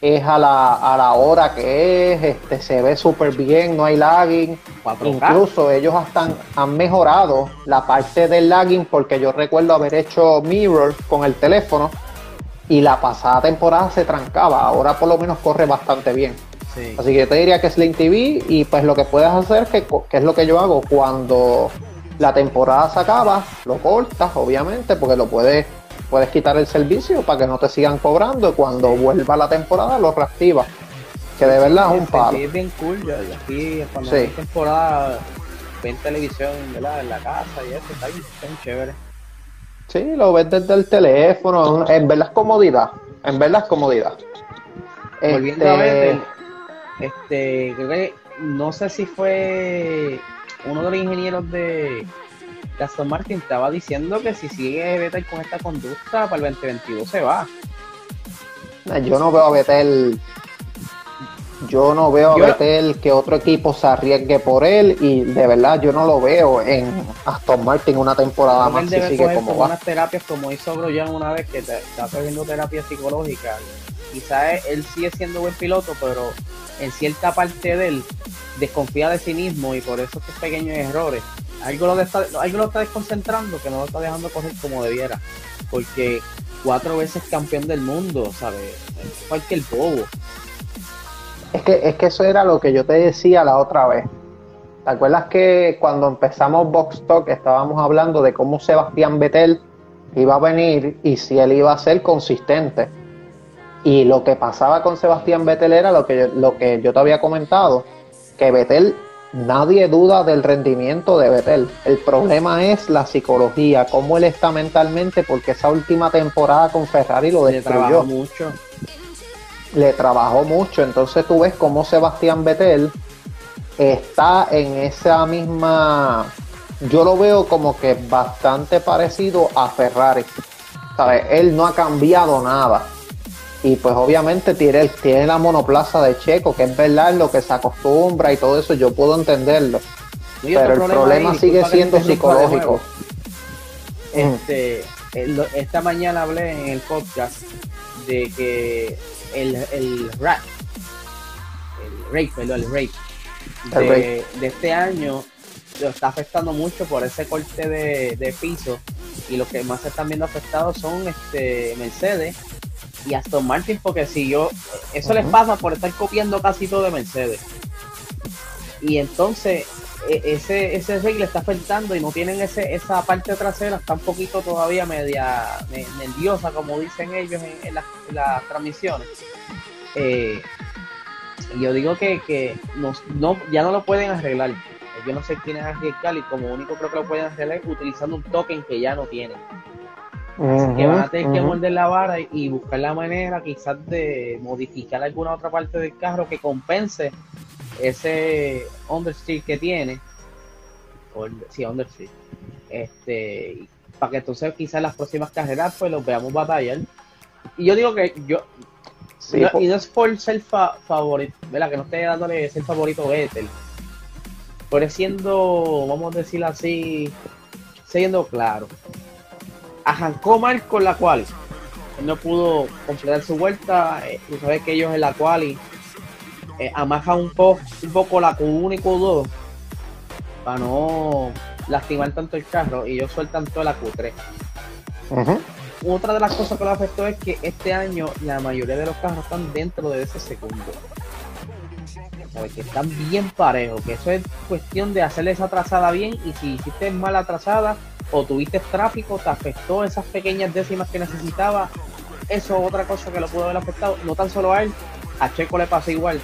es 0.00 0.24
a 0.24 0.36
la, 0.36 0.74
a 0.74 0.96
la 0.96 1.12
hora 1.12 1.54
que 1.54 2.14
es, 2.14 2.22
este, 2.24 2.60
se 2.60 2.82
ve 2.82 2.96
súper 2.96 3.30
bien, 3.30 3.76
no 3.76 3.84
hay 3.84 3.96
lagging. 3.96 4.58
Incluso 5.04 5.70
ellos 5.70 5.94
hasta 5.94 6.28
han 6.56 6.76
mejorado 6.76 7.48
la 7.66 7.86
parte 7.86 8.26
del 8.26 8.48
lagging 8.48 8.86
porque 8.86 9.20
yo 9.20 9.30
recuerdo 9.30 9.74
haber 9.74 9.94
hecho 9.94 10.42
mirror 10.42 10.92
con 11.08 11.24
el 11.24 11.34
teléfono 11.34 11.92
y 12.72 12.80
la 12.80 12.98
pasada 12.98 13.42
temporada 13.42 13.90
se 13.90 14.06
trancaba, 14.06 14.62
ahora 14.62 14.98
por 14.98 15.06
lo 15.06 15.18
menos 15.18 15.36
corre 15.40 15.66
bastante 15.66 16.10
bien. 16.14 16.34
Así 16.96 17.12
que 17.12 17.18
yo 17.18 17.28
te 17.28 17.34
diría 17.34 17.60
que 17.60 17.66
es 17.66 17.76
Link 17.76 17.98
TV 17.98 18.42
y 18.48 18.64
pues 18.64 18.82
lo 18.82 18.94
que 18.94 19.04
puedes 19.04 19.28
hacer, 19.28 19.66
que, 19.66 19.84
que 20.08 20.16
es 20.16 20.24
lo 20.24 20.34
que 20.34 20.46
yo 20.46 20.58
hago, 20.58 20.80
cuando 20.88 21.70
la 22.18 22.32
temporada 22.32 22.88
se 22.88 22.98
acaba, 22.98 23.44
lo 23.66 23.76
cortas, 23.76 24.30
obviamente, 24.36 24.96
porque 24.96 25.16
lo 25.16 25.26
puedes, 25.26 25.66
puedes 26.08 26.30
quitar 26.30 26.56
el 26.56 26.66
servicio 26.66 27.20
para 27.20 27.40
que 27.40 27.46
no 27.46 27.58
te 27.58 27.68
sigan 27.68 27.98
cobrando 27.98 28.48
y 28.48 28.52
cuando 28.52 28.96
vuelva 28.96 29.36
la 29.36 29.50
temporada 29.50 29.98
lo 29.98 30.12
reactivas. 30.12 30.66
Que 31.38 31.44
de 31.44 31.58
verdad 31.58 31.94
es 31.94 32.00
un 32.00 32.06
palo. 32.06 32.38
Sí, 32.38 32.44
es 32.44 32.52
bien 32.52 32.72
cool. 32.80 33.02
Yo, 33.06 33.16
aquí, 33.36 33.84
cuando 33.92 34.10
sí. 34.10 34.28
temporada, 34.28 35.18
ven 35.82 35.98
televisión 35.98 36.52
¿verdad? 36.72 37.00
en 37.00 37.10
la 37.10 37.18
casa 37.18 37.62
y 37.68 37.74
eso, 37.74 37.84
está 37.92 38.06
bien, 38.06 38.22
está 38.22 38.46
bien 38.46 38.58
chévere. 38.64 39.11
Sí, 39.92 40.16
lo 40.16 40.32
ves 40.32 40.48
desde 40.48 40.72
el 40.72 40.88
teléfono, 40.88 41.86
en 41.86 42.08
verdad 42.08 42.28
es 42.28 42.32
comodidad, 42.32 42.90
en 43.24 43.38
verdad 43.38 43.60
es 43.62 43.68
comodidad. 43.68 44.16
Volviendo 45.20 45.68
a 45.68 45.76
ver, 45.76 46.18
este, 46.98 47.74
creo 47.76 47.88
que, 47.90 48.14
no 48.40 48.72
sé 48.72 48.88
si 48.88 49.04
fue 49.04 50.18
uno 50.64 50.82
de 50.82 50.90
los 50.90 50.98
ingenieros 50.98 51.50
de 51.50 52.06
Aston 52.80 53.06
Martin 53.06 53.36
estaba 53.36 53.70
diciendo 53.70 54.22
que 54.22 54.34
si 54.34 54.48
sigue 54.48 54.98
Vettel 54.98 55.26
con 55.26 55.42
esta 55.42 55.58
conducta 55.58 56.26
para 56.26 56.36
el 56.48 56.54
2022 56.54 57.08
se 57.08 57.20
va. 57.20 57.46
Yo 59.04 59.18
no 59.18 59.30
veo 59.30 59.42
a 59.42 59.50
Vettel 59.50 60.18
yo 61.68 61.94
no 61.94 62.10
veo 62.12 62.32
a 62.32 62.36
Vettel 62.36 62.98
que 63.00 63.12
otro 63.12 63.36
equipo 63.36 63.72
se 63.72 63.86
arriesgue 63.86 64.38
por 64.38 64.64
él 64.64 64.96
y 65.00 65.22
de 65.22 65.46
verdad 65.46 65.80
yo 65.80 65.92
no 65.92 66.04
lo 66.04 66.20
veo 66.20 66.62
en 66.62 66.90
Aston 67.24 67.64
Martin 67.64 67.96
una 67.96 68.14
temporada 68.14 68.68
más 68.68 68.88
si 68.88 69.00
sigue 69.00 69.34
como 69.34 69.56
va. 69.56 69.66
unas 69.66 69.80
terapias 69.80 70.22
como 70.24 70.50
hizo 70.50 70.74
Grosjean 70.74 71.14
una 71.14 71.32
vez 71.32 71.48
que 71.48 71.58
está 71.58 72.08
cogiendo 72.10 72.44
terapia 72.44 72.82
psicológica. 72.82 73.56
Quizás 74.12 74.66
él 74.66 74.84
sigue 74.94 75.10
siendo 75.10 75.40
buen 75.40 75.54
piloto, 75.54 75.94
pero 76.00 76.30
en 76.80 76.92
cierta 76.92 77.32
parte 77.32 77.76
de 77.76 77.88
él 77.88 78.04
desconfía 78.60 79.08
de 79.08 79.18
sí 79.18 79.34
mismo 79.34 79.74
y 79.74 79.80
por 79.80 80.00
eso 80.00 80.18
estos 80.18 80.34
pequeños 80.36 80.76
errores. 80.76 81.22
Algo 81.64 81.86
lo, 81.86 82.00
está, 82.00 82.24
algo 82.40 82.58
lo 82.58 82.64
está 82.64 82.80
desconcentrando 82.80 83.62
que 83.62 83.70
no 83.70 83.78
lo 83.78 83.84
está 83.84 84.00
dejando 84.00 84.28
coger 84.30 84.52
como 84.60 84.82
debiera. 84.82 85.20
Porque 85.70 86.20
cuatro 86.62 86.96
veces 86.96 87.22
campeón 87.30 87.66
del 87.66 87.80
mundo, 87.80 88.32
¿sabes? 88.38 88.74
Cualquier 89.28 89.62
bobo. 89.70 90.04
Es 91.52 91.62
que, 91.62 91.80
es 91.88 91.96
que 91.96 92.06
eso 92.06 92.24
era 92.24 92.44
lo 92.44 92.58
que 92.58 92.72
yo 92.72 92.84
te 92.84 92.94
decía 92.94 93.44
la 93.44 93.58
otra 93.58 93.86
vez. 93.86 94.04
¿Te 94.84 94.90
acuerdas 94.90 95.26
que 95.26 95.76
cuando 95.80 96.08
empezamos 96.08 96.70
Box 96.70 97.02
Talk 97.06 97.28
estábamos 97.28 97.80
hablando 97.80 98.22
de 98.22 98.32
cómo 98.32 98.58
Sebastián 98.58 99.18
Vettel 99.18 99.60
iba 100.16 100.34
a 100.34 100.38
venir 100.38 100.98
y 101.02 101.16
si 101.16 101.38
él 101.38 101.52
iba 101.52 101.72
a 101.72 101.78
ser 101.78 102.02
consistente? 102.02 102.88
Y 103.84 104.04
lo 104.04 104.24
que 104.24 104.34
pasaba 104.34 104.82
con 104.82 104.96
Sebastián 104.96 105.44
Vettel 105.44 105.72
era 105.72 105.92
lo 105.92 106.06
que 106.06 106.18
yo, 106.18 106.26
lo 106.28 106.56
que 106.56 106.80
yo 106.82 106.92
te 106.92 106.98
había 106.98 107.20
comentado, 107.20 107.84
que 108.38 108.50
Vettel, 108.50 108.96
nadie 109.32 109.88
duda 109.88 110.24
del 110.24 110.42
rendimiento 110.42 111.18
de 111.18 111.30
Vettel. 111.30 111.68
El 111.84 111.98
problema 111.98 112.64
es 112.64 112.88
la 112.88 113.06
psicología, 113.06 113.86
cómo 113.90 114.16
él 114.16 114.24
está 114.24 114.50
mentalmente, 114.50 115.22
porque 115.22 115.52
esa 115.52 115.68
última 115.70 116.10
temporada 116.10 116.70
con 116.70 116.86
Ferrari 116.86 117.30
lo 117.30 117.44
destruyó. 117.44 118.04
mucho 118.04 118.52
le 119.74 119.92
trabajó 119.92 120.44
mucho. 120.44 120.82
Entonces 120.82 121.26
tú 121.26 121.40
ves 121.40 121.54
cómo 121.54 121.84
Sebastián 121.84 122.44
Vettel 122.44 122.90
está 123.78 124.48
en 124.50 124.76
esa 124.78 125.24
misma. 125.26 126.32
Yo 126.90 127.04
lo 127.04 127.16
veo 127.16 127.46
como 127.46 127.78
que 127.78 127.94
bastante 127.94 128.80
parecido 128.80 129.48
a 129.54 129.68
Ferrari. 129.68 130.24
¿Sabes? 130.96 131.24
Él 131.30 131.56
no 131.56 131.66
ha 131.66 131.74
cambiado 131.74 132.42
nada. 132.42 132.84
Y 133.62 133.76
pues 133.76 133.94
obviamente 133.94 134.54
tiene, 134.54 134.88
tiene 134.88 135.26
la 135.26 135.38
monoplaza 135.38 136.02
de 136.02 136.18
Checo, 136.18 136.54
que 136.54 136.64
es 136.64 136.76
verdad 136.76 137.14
lo 137.14 137.30
que 137.30 137.40
se 137.40 137.52
acostumbra 137.52 138.32
y 138.32 138.36
todo 138.36 138.58
eso, 138.58 138.74
yo 138.74 138.92
puedo 138.92 139.14
entenderlo. 139.14 139.80
pero 140.42 140.72
el 140.72 140.90
problema, 140.90 141.34
sigue 141.36 141.64
siendo 141.66 142.02
psicológico. 142.02 142.80
Este, 144.12 144.84
esta 145.54 145.80
mañana 145.80 146.22
hablé 146.22 146.52
en 146.52 146.68
el 146.70 146.80
podcast 146.80 147.42
de 148.06 148.32
que 148.36 148.98
el, 149.34 149.56
el 149.72 150.12
rap, 150.18 150.40
el 151.84 152.04
rape, 152.06 152.32
perdón, 152.34 152.60
el 152.60 152.66
rape, 152.66 152.90
de, 153.70 154.24
de, 154.40 154.46
este 154.46 154.72
año 154.72 155.24
lo 155.80 155.88
está 155.88 156.08
afectando 156.08 156.52
mucho 156.52 156.84
por 156.86 157.04
ese 157.04 157.26
corte 157.26 157.68
de, 157.68 158.16
de, 158.16 158.32
piso 158.32 158.78
y 159.28 159.36
lo 159.36 159.46
que 159.46 159.62
más 159.64 159.80
se 159.80 159.88
están 159.88 160.08
viendo 160.08 160.24
afectados 160.24 160.78
son 160.78 161.06
este 161.08 161.74
Mercedes 161.78 162.36
y 163.06 163.14
Aston 163.14 163.46
Martin 163.46 163.78
porque 163.82 164.06
si 164.06 164.28
yo 164.28 164.50
eso 164.92 165.14
les 165.14 165.26
pasa 165.26 165.56
por 165.56 165.72
estar 165.72 165.90
copiando 165.92 166.40
casi 166.40 166.68
todo 166.68 166.82
de 166.82 166.90
Mercedes. 166.90 167.40
Y 168.80 168.98
entonces 168.98 169.66
ese 170.08 170.76
ese 170.76 170.98
rey 170.98 171.14
le 171.14 171.24
está 171.24 171.40
afectando 171.40 171.94
y 171.94 172.00
no 172.00 172.10
tienen 172.10 172.40
ese 172.40 172.74
esa 172.74 173.02
parte 173.02 173.34
trasera 173.34 173.76
está 173.76 173.94
un 173.94 174.00
poquito 174.00 174.42
todavía 174.42 174.84
media 174.84 175.46
nerviosa 175.98 176.50
como 176.50 176.80
dicen 176.80 177.14
ellos 177.14 177.42
en, 177.62 177.74
las 177.74 178.48
transmisiones. 178.48 179.08
Eh, 179.94 180.40
yo 181.60 181.72
digo 181.72 181.96
que, 181.96 182.20
que 182.26 182.56
no, 182.76 182.94
ya 183.50 183.62
no 183.62 183.72
lo 183.72 183.84
pueden 183.84 184.10
arreglar. 184.10 184.52
Yo 185.06 185.12
no 185.12 185.22
sé 185.22 185.36
quién 185.44 185.56
es 185.56 185.64
arriesgar 185.64 186.16
y 186.16 186.22
como 186.22 186.52
único 186.52 186.74
creo 186.76 186.90
que 186.90 186.96
lo 186.96 187.04
pueden 187.04 187.26
arreglar 187.26 187.60
utilizando 187.64 188.16
un 188.16 188.22
token 188.22 188.62
que 188.62 188.80
ya 188.80 188.94
no 188.94 189.06
tienen. 189.06 189.36
Así 190.38 190.74
que 190.76 190.86
van 190.86 191.00
a 191.00 191.08
tener 191.08 191.32
que 191.32 191.40
morder 191.40 191.72
la 191.72 191.88
vara 191.88 192.18
y 192.18 192.48
buscar 192.48 192.80
la 192.80 192.94
manera 192.94 193.42
quizás 193.42 193.84
de 193.86 194.38
modificar 194.42 195.02
alguna 195.02 195.34
otra 195.34 195.50
parte 195.50 195.78
del 195.78 195.96
carro 195.98 196.28
que 196.28 196.38
compense 196.38 197.12
ese 197.80 198.66
understeer 198.88 199.42
que 199.42 199.58
tiene, 199.58 200.00
o, 201.14 201.26
sí, 201.50 201.64
understeer, 201.64 202.10
este, 202.70 203.66
para 203.98 204.10
que 204.10 204.16
entonces 204.18 204.54
quizás 204.54 204.82
las 204.82 204.96
próximas 204.96 205.30
carreras 205.30 205.74
pues 205.78 205.90
los 205.90 206.04
veamos 206.04 206.32
batallar. 206.32 206.78
Y 207.56 207.66
yo 207.66 207.74
digo 207.74 207.94
que 207.94 208.14
yo, 208.26 208.44
y 209.60 209.66
no 209.66 209.76
es 209.76 209.86
por 209.86 210.18
ser 210.18 210.40
favorito, 210.40 211.34
¿verdad? 211.50 211.70
Que 211.70 211.76
no 211.76 211.82
esté 211.84 212.02
dándole 212.02 212.50
ser 212.50 212.64
favorito 212.64 213.08
Vettel, 213.08 213.48
pero 214.70 214.88
siendo, 214.88 215.86
vamos 215.86 216.14
a 216.14 216.18
decirlo 216.18 216.46
así, 216.46 217.12
siendo 217.86 218.26
claro. 218.26 218.68
Arrancó 219.84 220.38
mal 220.38 220.62
con 220.66 220.84
la 220.84 220.96
cual 220.96 221.26
no 222.04 222.16
pudo 222.16 222.66
completar 222.86 223.22
su 223.22 223.36
vuelta. 223.36 224.02
Eh, 224.08 224.20
tú 224.28 224.38
sabes 224.38 224.62
que 224.62 224.72
ellos 224.72 224.94
en 224.94 225.00
la 225.00 225.12
cual 225.12 225.56
eh, 226.58 226.70
amaja 226.74 227.14
un, 227.14 227.30
poco 227.30 227.60
un 227.82 227.90
poco 227.90 228.20
la 228.20 228.36
Q1 228.36 228.74
y 228.74 228.78
Q2 228.78 229.26
para 230.44 230.58
no 230.58 231.30
lastimar 231.68 232.12
tanto 232.12 232.36
el 232.36 232.44
carro 232.44 232.86
y 232.86 232.92
ellos 232.92 233.12
sueltan 233.12 233.44
toda 233.44 233.64
la 233.64 233.76
Q3. 233.80 234.12
Otra 235.86 236.14
de 236.14 236.20
las 236.20 236.34
cosas 236.34 236.58
que 236.58 236.64
lo 236.64 236.70
afectó 236.70 237.06
es 237.06 237.16
que 237.18 237.38
este 237.42 237.72
año 237.72 238.06
la 238.22 238.40
mayoría 238.40 238.76
de 238.76 238.86
los 238.86 238.96
carros 238.96 239.24
están 239.24 239.52
dentro 239.52 239.90
de 239.90 240.02
ese 240.02 240.20
segundo. 240.20 240.64
Que 242.54 242.62
están 242.62 242.90
bien 243.10 243.30
parejos, 243.30 243.82
que 243.82 243.92
eso 243.92 244.10
es 244.10 244.22
cuestión 244.48 244.94
de 244.94 245.02
hacerle 245.02 245.32
esa 245.32 245.48
trazada 245.48 245.90
bien 245.90 246.18
y 246.24 246.32
si 246.32 246.54
hiciste 246.54 246.90
mala 246.90 247.24
trazada 247.24 247.76
o 248.10 248.24
tuviste 248.24 248.58
tráfico, 248.58 249.18
te 249.18 249.28
afectó 249.30 249.84
esas 249.84 250.04
pequeñas 250.06 250.52
décimas 250.52 250.88
que 250.88 250.98
necesitaba. 250.98 251.68
Eso 252.28 252.58
es 252.58 252.66
otra 252.66 252.84
cosa 252.84 253.12
que 253.12 253.20
lo 253.20 253.28
pudo 253.28 253.44
haber 253.44 253.56
afectado, 253.58 253.96
no 254.04 254.14
tan 254.14 254.30
solo 254.30 254.52
a 254.52 254.62
él, 254.62 254.72
a 255.20 255.32
Checo 255.32 255.58
le 255.58 255.66
pasa 255.66 255.92
igual 255.92 256.20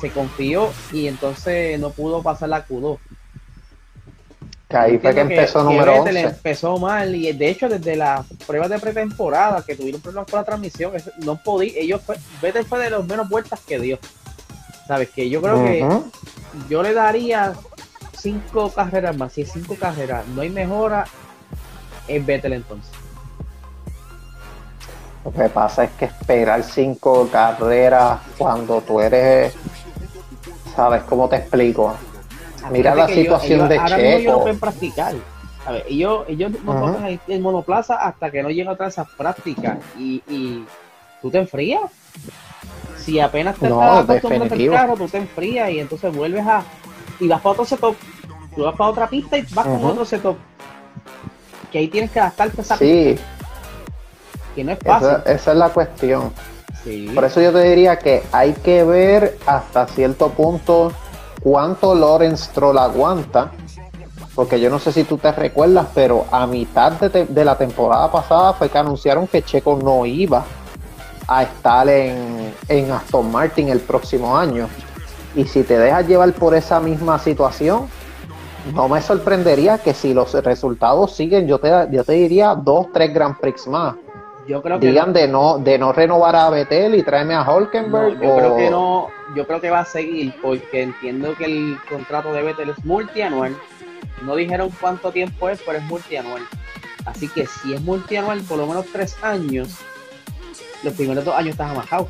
se 0.00 0.10
confió 0.10 0.70
y 0.92 1.06
entonces 1.06 1.78
no 1.78 1.90
pudo 1.90 2.22
pasar 2.22 2.48
la 2.48 2.66
Q2. 2.66 2.98
Que 4.68 4.76
ahí 4.76 4.98
fue 4.98 5.14
que 5.14 5.20
empezó 5.20 5.64
número 5.64 6.02
11. 6.02 6.20
empezó 6.20 6.76
mal 6.78 7.14
y 7.14 7.32
de 7.32 7.48
hecho 7.48 7.68
desde 7.68 7.96
las 7.96 8.26
pruebas 8.46 8.68
de 8.68 8.78
pretemporada 8.78 9.64
que 9.64 9.74
tuvieron 9.74 10.00
problemas 10.00 10.30
con 10.30 10.38
la 10.38 10.44
transmisión, 10.44 10.92
no 11.18 11.42
podía, 11.42 11.72
ellos 11.76 12.02
fue, 12.04 12.16
Vettel 12.42 12.66
fue 12.66 12.78
de 12.80 12.90
los 12.90 13.06
menos 13.06 13.28
vueltas 13.28 13.60
que 13.66 13.78
dio. 13.78 13.98
Sabes 14.86 15.08
que 15.10 15.28
yo 15.30 15.40
creo 15.40 15.64
que 15.64 15.86
yo 16.68 16.82
le 16.82 16.92
daría 16.92 17.54
cinco 18.18 18.70
carreras 18.70 19.16
más, 19.16 19.32
si 19.32 19.42
es 19.42 19.52
cinco 19.52 19.74
carreras, 19.74 20.26
no 20.28 20.42
hay 20.42 20.50
mejora 20.50 21.06
en 22.06 22.26
Vettel 22.26 22.52
entonces. 22.54 22.92
Lo 25.24 25.32
que 25.32 25.48
pasa 25.48 25.84
es 25.84 25.90
que 25.92 26.06
esperar 26.06 26.62
cinco 26.62 27.28
carreras 27.30 28.20
cuando 28.36 28.80
tú 28.80 29.00
eres 29.00 29.54
¿sabes? 30.78 31.02
¿Cómo 31.08 31.28
te 31.28 31.34
explico? 31.34 31.92
Mira 32.70 32.94
la 32.94 33.08
situación 33.08 33.68
de 33.68 33.80
Checo. 33.84 33.96
Ellos 33.96 34.32
no 34.32 34.40
pueden 34.42 34.60
practicar. 34.60 35.12
Ellos, 35.88 36.24
ellos 36.28 36.52
no 36.62 36.72
tocan 36.72 37.20
el, 37.26 37.40
monoplaza 37.40 37.96
hasta 37.96 38.30
que 38.30 38.44
no 38.44 38.48
llega 38.48 38.70
otra 38.70 38.86
esas 38.86 39.08
prácticas. 39.10 39.78
Y, 39.98 40.22
y 40.28 40.64
tú 41.20 41.32
te 41.32 41.38
enfrías. 41.38 41.82
Si 42.96 43.18
apenas 43.18 43.56
te 43.56 43.68
no, 43.68 44.00
estás 44.00 44.22
el 44.22 44.70
carro, 44.70 44.94
tú 44.94 45.08
te 45.08 45.18
enfrías 45.18 45.68
y 45.70 45.80
entonces 45.80 46.14
vuelves 46.14 46.46
a. 46.46 46.62
Y 47.18 47.26
vas 47.26 47.40
para 47.40 47.54
otro 47.54 47.64
setup. 47.64 47.96
Tú 48.54 48.62
vas 48.62 48.76
para 48.76 48.90
otra 48.90 49.08
pista 49.08 49.36
y 49.36 49.42
vas 49.52 49.66
con 49.66 49.84
otro 49.84 50.04
setup. 50.04 50.36
Que 51.72 51.78
ahí 51.78 51.88
tienes 51.88 52.12
que 52.12 52.20
adaptarte 52.20 52.60
a 52.60 52.62
esa 52.62 52.76
sí. 52.76 53.18
Que 54.54 54.62
no 54.62 54.70
es 54.70 54.78
fácil. 54.78 55.08
esa 55.26 55.50
es 55.50 55.58
la 55.58 55.70
cuestión. 55.70 56.32
Por 57.14 57.24
eso 57.24 57.40
yo 57.40 57.52
te 57.52 57.62
diría 57.62 57.98
que 57.98 58.22
hay 58.32 58.52
que 58.52 58.84
ver 58.84 59.38
hasta 59.46 59.86
cierto 59.88 60.30
punto 60.30 60.92
cuánto 61.42 61.94
Lorenz 61.94 62.48
Troll 62.50 62.78
aguanta. 62.78 63.52
Porque 64.34 64.60
yo 64.60 64.70
no 64.70 64.78
sé 64.78 64.92
si 64.92 65.02
tú 65.04 65.18
te 65.18 65.32
recuerdas, 65.32 65.88
pero 65.94 66.26
a 66.30 66.46
mitad 66.46 66.92
de, 66.92 67.44
la 67.44 67.58
temporada 67.58 68.10
pasada 68.10 68.52
fue 68.52 68.68
que 68.68 68.78
anunciaron 68.78 69.26
que 69.26 69.42
Checo 69.42 69.78
no 69.82 70.06
iba 70.06 70.44
a 71.26 71.42
estar 71.42 71.88
en, 71.88 72.54
en 72.68 72.92
Aston 72.92 73.32
Martin 73.32 73.68
el 73.68 73.80
próximo 73.80 74.36
año. 74.36 74.68
Y 75.34 75.44
si 75.44 75.64
te 75.64 75.76
dejas 75.76 76.06
llevar 76.06 76.32
por 76.34 76.54
esa 76.54 76.78
misma 76.78 77.18
situación, 77.18 77.88
no 78.74 78.88
me 78.88 79.00
sorprendería 79.02 79.78
que 79.78 79.94
si 79.94 80.14
los 80.14 80.32
resultados 80.44 81.14
siguen, 81.14 81.46
yo 81.46 81.58
te, 81.58 81.70
yo 81.90 82.04
te 82.04 82.12
diría 82.12 82.54
dos, 82.54 82.86
tres 82.92 83.12
Grand 83.12 83.36
Prix 83.38 83.66
más. 83.66 83.96
Yo 84.48 84.62
creo 84.62 84.80
que 84.80 84.86
Digan 84.86 85.12
de 85.12 85.28
no 85.28 85.58
de 85.58 85.78
no 85.78 85.92
renovar 85.92 86.34
a 86.34 86.48
Betel 86.48 86.94
y 86.94 87.02
tráeme 87.02 87.34
a 87.34 87.42
Holkenberg. 87.42 88.16
No, 88.16 88.22
yo 88.22 88.30
o- 88.32 88.36
creo 88.38 88.56
que 88.56 88.70
no, 88.70 89.08
yo 89.36 89.46
creo 89.46 89.60
que 89.60 89.68
va 89.68 89.80
a 89.80 89.84
seguir 89.84 90.34
porque 90.40 90.82
entiendo 90.82 91.34
que 91.36 91.44
el 91.44 91.78
contrato 91.88 92.32
de 92.32 92.42
Vettel 92.42 92.70
es 92.70 92.84
multianual. 92.84 93.54
No 94.22 94.34
dijeron 94.34 94.70
cuánto 94.80 95.12
tiempo 95.12 95.50
es, 95.50 95.60
pero 95.64 95.76
es 95.78 95.84
multianual. 95.84 96.42
Así 97.04 97.28
que 97.28 97.46
si 97.46 97.74
es 97.74 97.80
multianual, 97.82 98.40
por 98.40 98.56
lo 98.58 98.66
menos 98.66 98.86
tres 98.90 99.16
años, 99.22 99.68
los 100.82 100.94
primeros 100.94 101.24
dos 101.26 101.34
años 101.36 101.50
estás 101.50 101.70
amajado. 101.70 102.08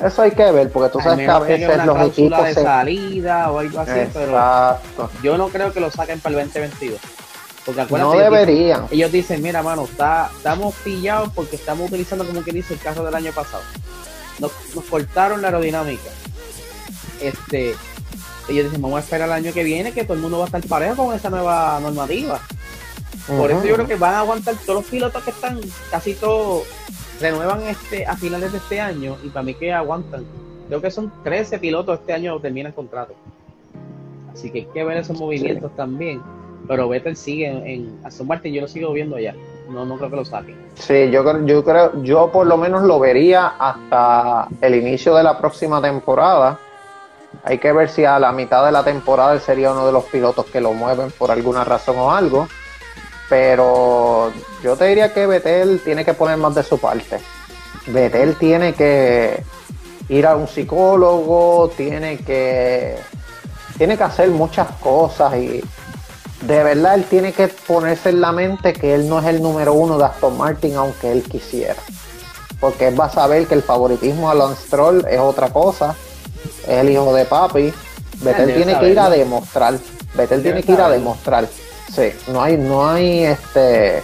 Eso 0.00 0.22
hay 0.22 0.30
que 0.30 0.52
ver, 0.52 0.70
porque 0.70 0.90
tú 0.90 1.00
sabes 1.00 1.18
que 1.18 1.26
a 1.30 1.38
veces 1.38 1.68
una 1.74 1.86
los 1.86 2.08
equipos 2.08 2.44
de 2.44 2.54
se... 2.54 2.62
salida 2.62 3.50
o 3.50 3.58
algo 3.58 3.80
así, 3.80 4.00
pero 4.12 4.78
yo 5.22 5.38
no 5.38 5.48
creo 5.48 5.72
que 5.72 5.80
lo 5.80 5.90
saquen 5.90 6.20
para 6.20 6.38
el 6.38 6.44
2022. 6.46 7.00
Porque 7.66 7.80
No 7.80 7.84
acuérdate, 7.86 8.14
ellos 8.14 8.30
dicen- 8.30 8.46
deberían. 8.46 8.86
ellos 8.92 9.12
dicen, 9.12 9.42
mira, 9.42 9.62
mano, 9.62 9.84
está, 9.84 10.30
estamos 10.36 10.74
pillados 10.84 11.30
porque 11.34 11.56
estamos 11.56 11.88
utilizando, 11.88 12.24
como 12.24 12.42
que 12.44 12.52
dice, 12.52 12.74
el 12.74 12.80
carro 12.80 13.04
del 13.04 13.14
año 13.14 13.32
pasado. 13.32 13.62
Nos, 14.38 14.52
nos 14.74 14.84
cortaron 14.84 15.42
la 15.42 15.48
aerodinámica. 15.48 16.10
Este, 17.20 17.74
ellos 18.48 18.64
dicen, 18.66 18.80
vamos 18.82 18.98
a 18.98 19.00
esperar 19.00 19.28
el 19.28 19.32
año 19.34 19.52
que 19.52 19.64
viene 19.64 19.92
que 19.92 20.04
todo 20.04 20.14
el 20.14 20.20
mundo 20.20 20.38
va 20.38 20.44
a 20.44 20.46
estar 20.46 20.62
parejo 20.66 21.06
con 21.06 21.14
esa 21.16 21.28
nueva 21.30 21.78
normativa. 21.80 22.40
Por 23.26 23.50
eso 23.50 23.64
yo 23.64 23.74
creo 23.74 23.88
que 23.88 23.96
van 23.96 24.14
a 24.14 24.20
aguantar 24.20 24.54
todos 24.64 24.82
los 24.82 24.90
pilotos 24.90 25.24
que 25.24 25.30
están, 25.30 25.58
casi 25.90 26.14
todos, 26.14 26.62
renuevan 27.20 27.62
este 27.62 28.06
a 28.06 28.16
finales 28.16 28.52
de 28.52 28.58
este 28.58 28.80
año 28.80 29.16
y 29.24 29.28
para 29.30 29.42
mí 29.42 29.54
que 29.54 29.72
aguantan. 29.72 30.24
Creo 30.68 30.80
que 30.80 30.90
son 30.92 31.12
13 31.24 31.58
pilotos 31.58 31.98
este 31.98 32.12
año 32.12 32.38
terminan 32.38 32.70
contrato. 32.72 33.14
Así 34.32 34.50
que 34.50 34.58
hay 34.60 34.68
que 34.72 34.84
ver 34.84 34.98
esos 34.98 35.18
movimientos 35.18 35.74
también. 35.74 36.20
Pero 36.66 36.88
Vettel 36.88 37.16
sigue 37.16 37.46
en, 37.46 37.66
en 37.66 38.00
Aston 38.04 38.26
Martin, 38.26 38.52
yo 38.52 38.62
lo 38.62 38.68
sigo 38.68 38.92
viendo 38.92 39.16
allá. 39.16 39.34
No, 39.70 39.84
no 39.84 39.96
creo 39.96 40.10
que 40.10 40.16
lo 40.16 40.24
saquen. 40.24 40.56
Sí, 40.74 41.10
yo 41.10 41.24
creo, 41.24 41.44
yo 41.44 41.64
creo, 41.64 42.02
yo 42.02 42.30
por 42.30 42.46
lo 42.46 42.56
menos 42.56 42.82
lo 42.84 43.00
vería 43.00 43.54
hasta 43.58 44.48
el 44.60 44.74
inicio 44.74 45.14
de 45.14 45.24
la 45.24 45.38
próxima 45.38 45.82
temporada. 45.82 46.58
Hay 47.42 47.58
que 47.58 47.72
ver 47.72 47.88
si 47.88 48.04
a 48.04 48.18
la 48.18 48.32
mitad 48.32 48.64
de 48.64 48.72
la 48.72 48.84
temporada 48.84 49.34
él 49.34 49.40
sería 49.40 49.72
uno 49.72 49.86
de 49.86 49.92
los 49.92 50.04
pilotos 50.04 50.46
que 50.46 50.60
lo 50.60 50.72
mueven 50.72 51.10
por 51.10 51.30
alguna 51.30 51.64
razón 51.64 51.96
o 51.98 52.12
algo. 52.12 52.48
Pero 53.28 54.32
yo 54.62 54.76
te 54.76 54.86
diría 54.86 55.12
que 55.12 55.26
Betel 55.26 55.80
tiene 55.84 56.04
que 56.04 56.14
poner 56.14 56.36
más 56.36 56.54
de 56.54 56.62
su 56.62 56.78
parte. 56.78 57.18
Betel 57.88 58.36
tiene 58.36 58.72
que 58.72 59.42
ir 60.08 60.26
a 60.26 60.36
un 60.36 60.46
psicólogo, 60.46 61.70
tiene 61.76 62.18
que 62.18 62.96
tiene 63.76 63.96
que 63.96 64.04
hacer 64.04 64.30
muchas 64.30 64.68
cosas 64.80 65.36
y 65.36 65.62
de 66.42 66.62
verdad 66.62 66.94
él 66.94 67.04
tiene 67.04 67.32
que 67.32 67.48
ponerse 67.48 68.10
en 68.10 68.20
la 68.20 68.32
mente 68.32 68.72
que 68.72 68.94
él 68.94 69.08
no 69.08 69.18
es 69.18 69.26
el 69.26 69.42
número 69.42 69.72
uno 69.72 69.98
de 69.98 70.04
Aston 70.04 70.36
Martin 70.36 70.76
aunque 70.76 71.12
él 71.12 71.22
quisiera. 71.22 71.76
Porque 72.60 72.88
él 72.88 72.98
va 72.98 73.06
a 73.06 73.10
saber 73.10 73.46
que 73.46 73.54
el 73.54 73.62
favoritismo 73.62 74.30
a 74.30 74.34
Lance 74.34 74.66
es 75.10 75.20
otra 75.20 75.50
cosa. 75.50 75.94
Es 76.62 76.78
el 76.78 76.90
hijo 76.90 77.14
de 77.14 77.24
papi. 77.26 77.72
Vettel 78.20 78.54
tiene 78.54 78.78
que 78.78 78.88
ir 78.88 78.98
a 78.98 79.10
demostrar. 79.10 79.78
Vettel 80.14 80.42
tiene 80.42 80.62
que 80.62 80.72
ir 80.72 80.80
a 80.80 80.88
demostrar. 80.88 81.46
Sí, 81.92 82.12
no 82.28 82.42
hay, 82.42 82.56
no 82.56 82.88
hay 82.88 83.24
este 83.24 84.02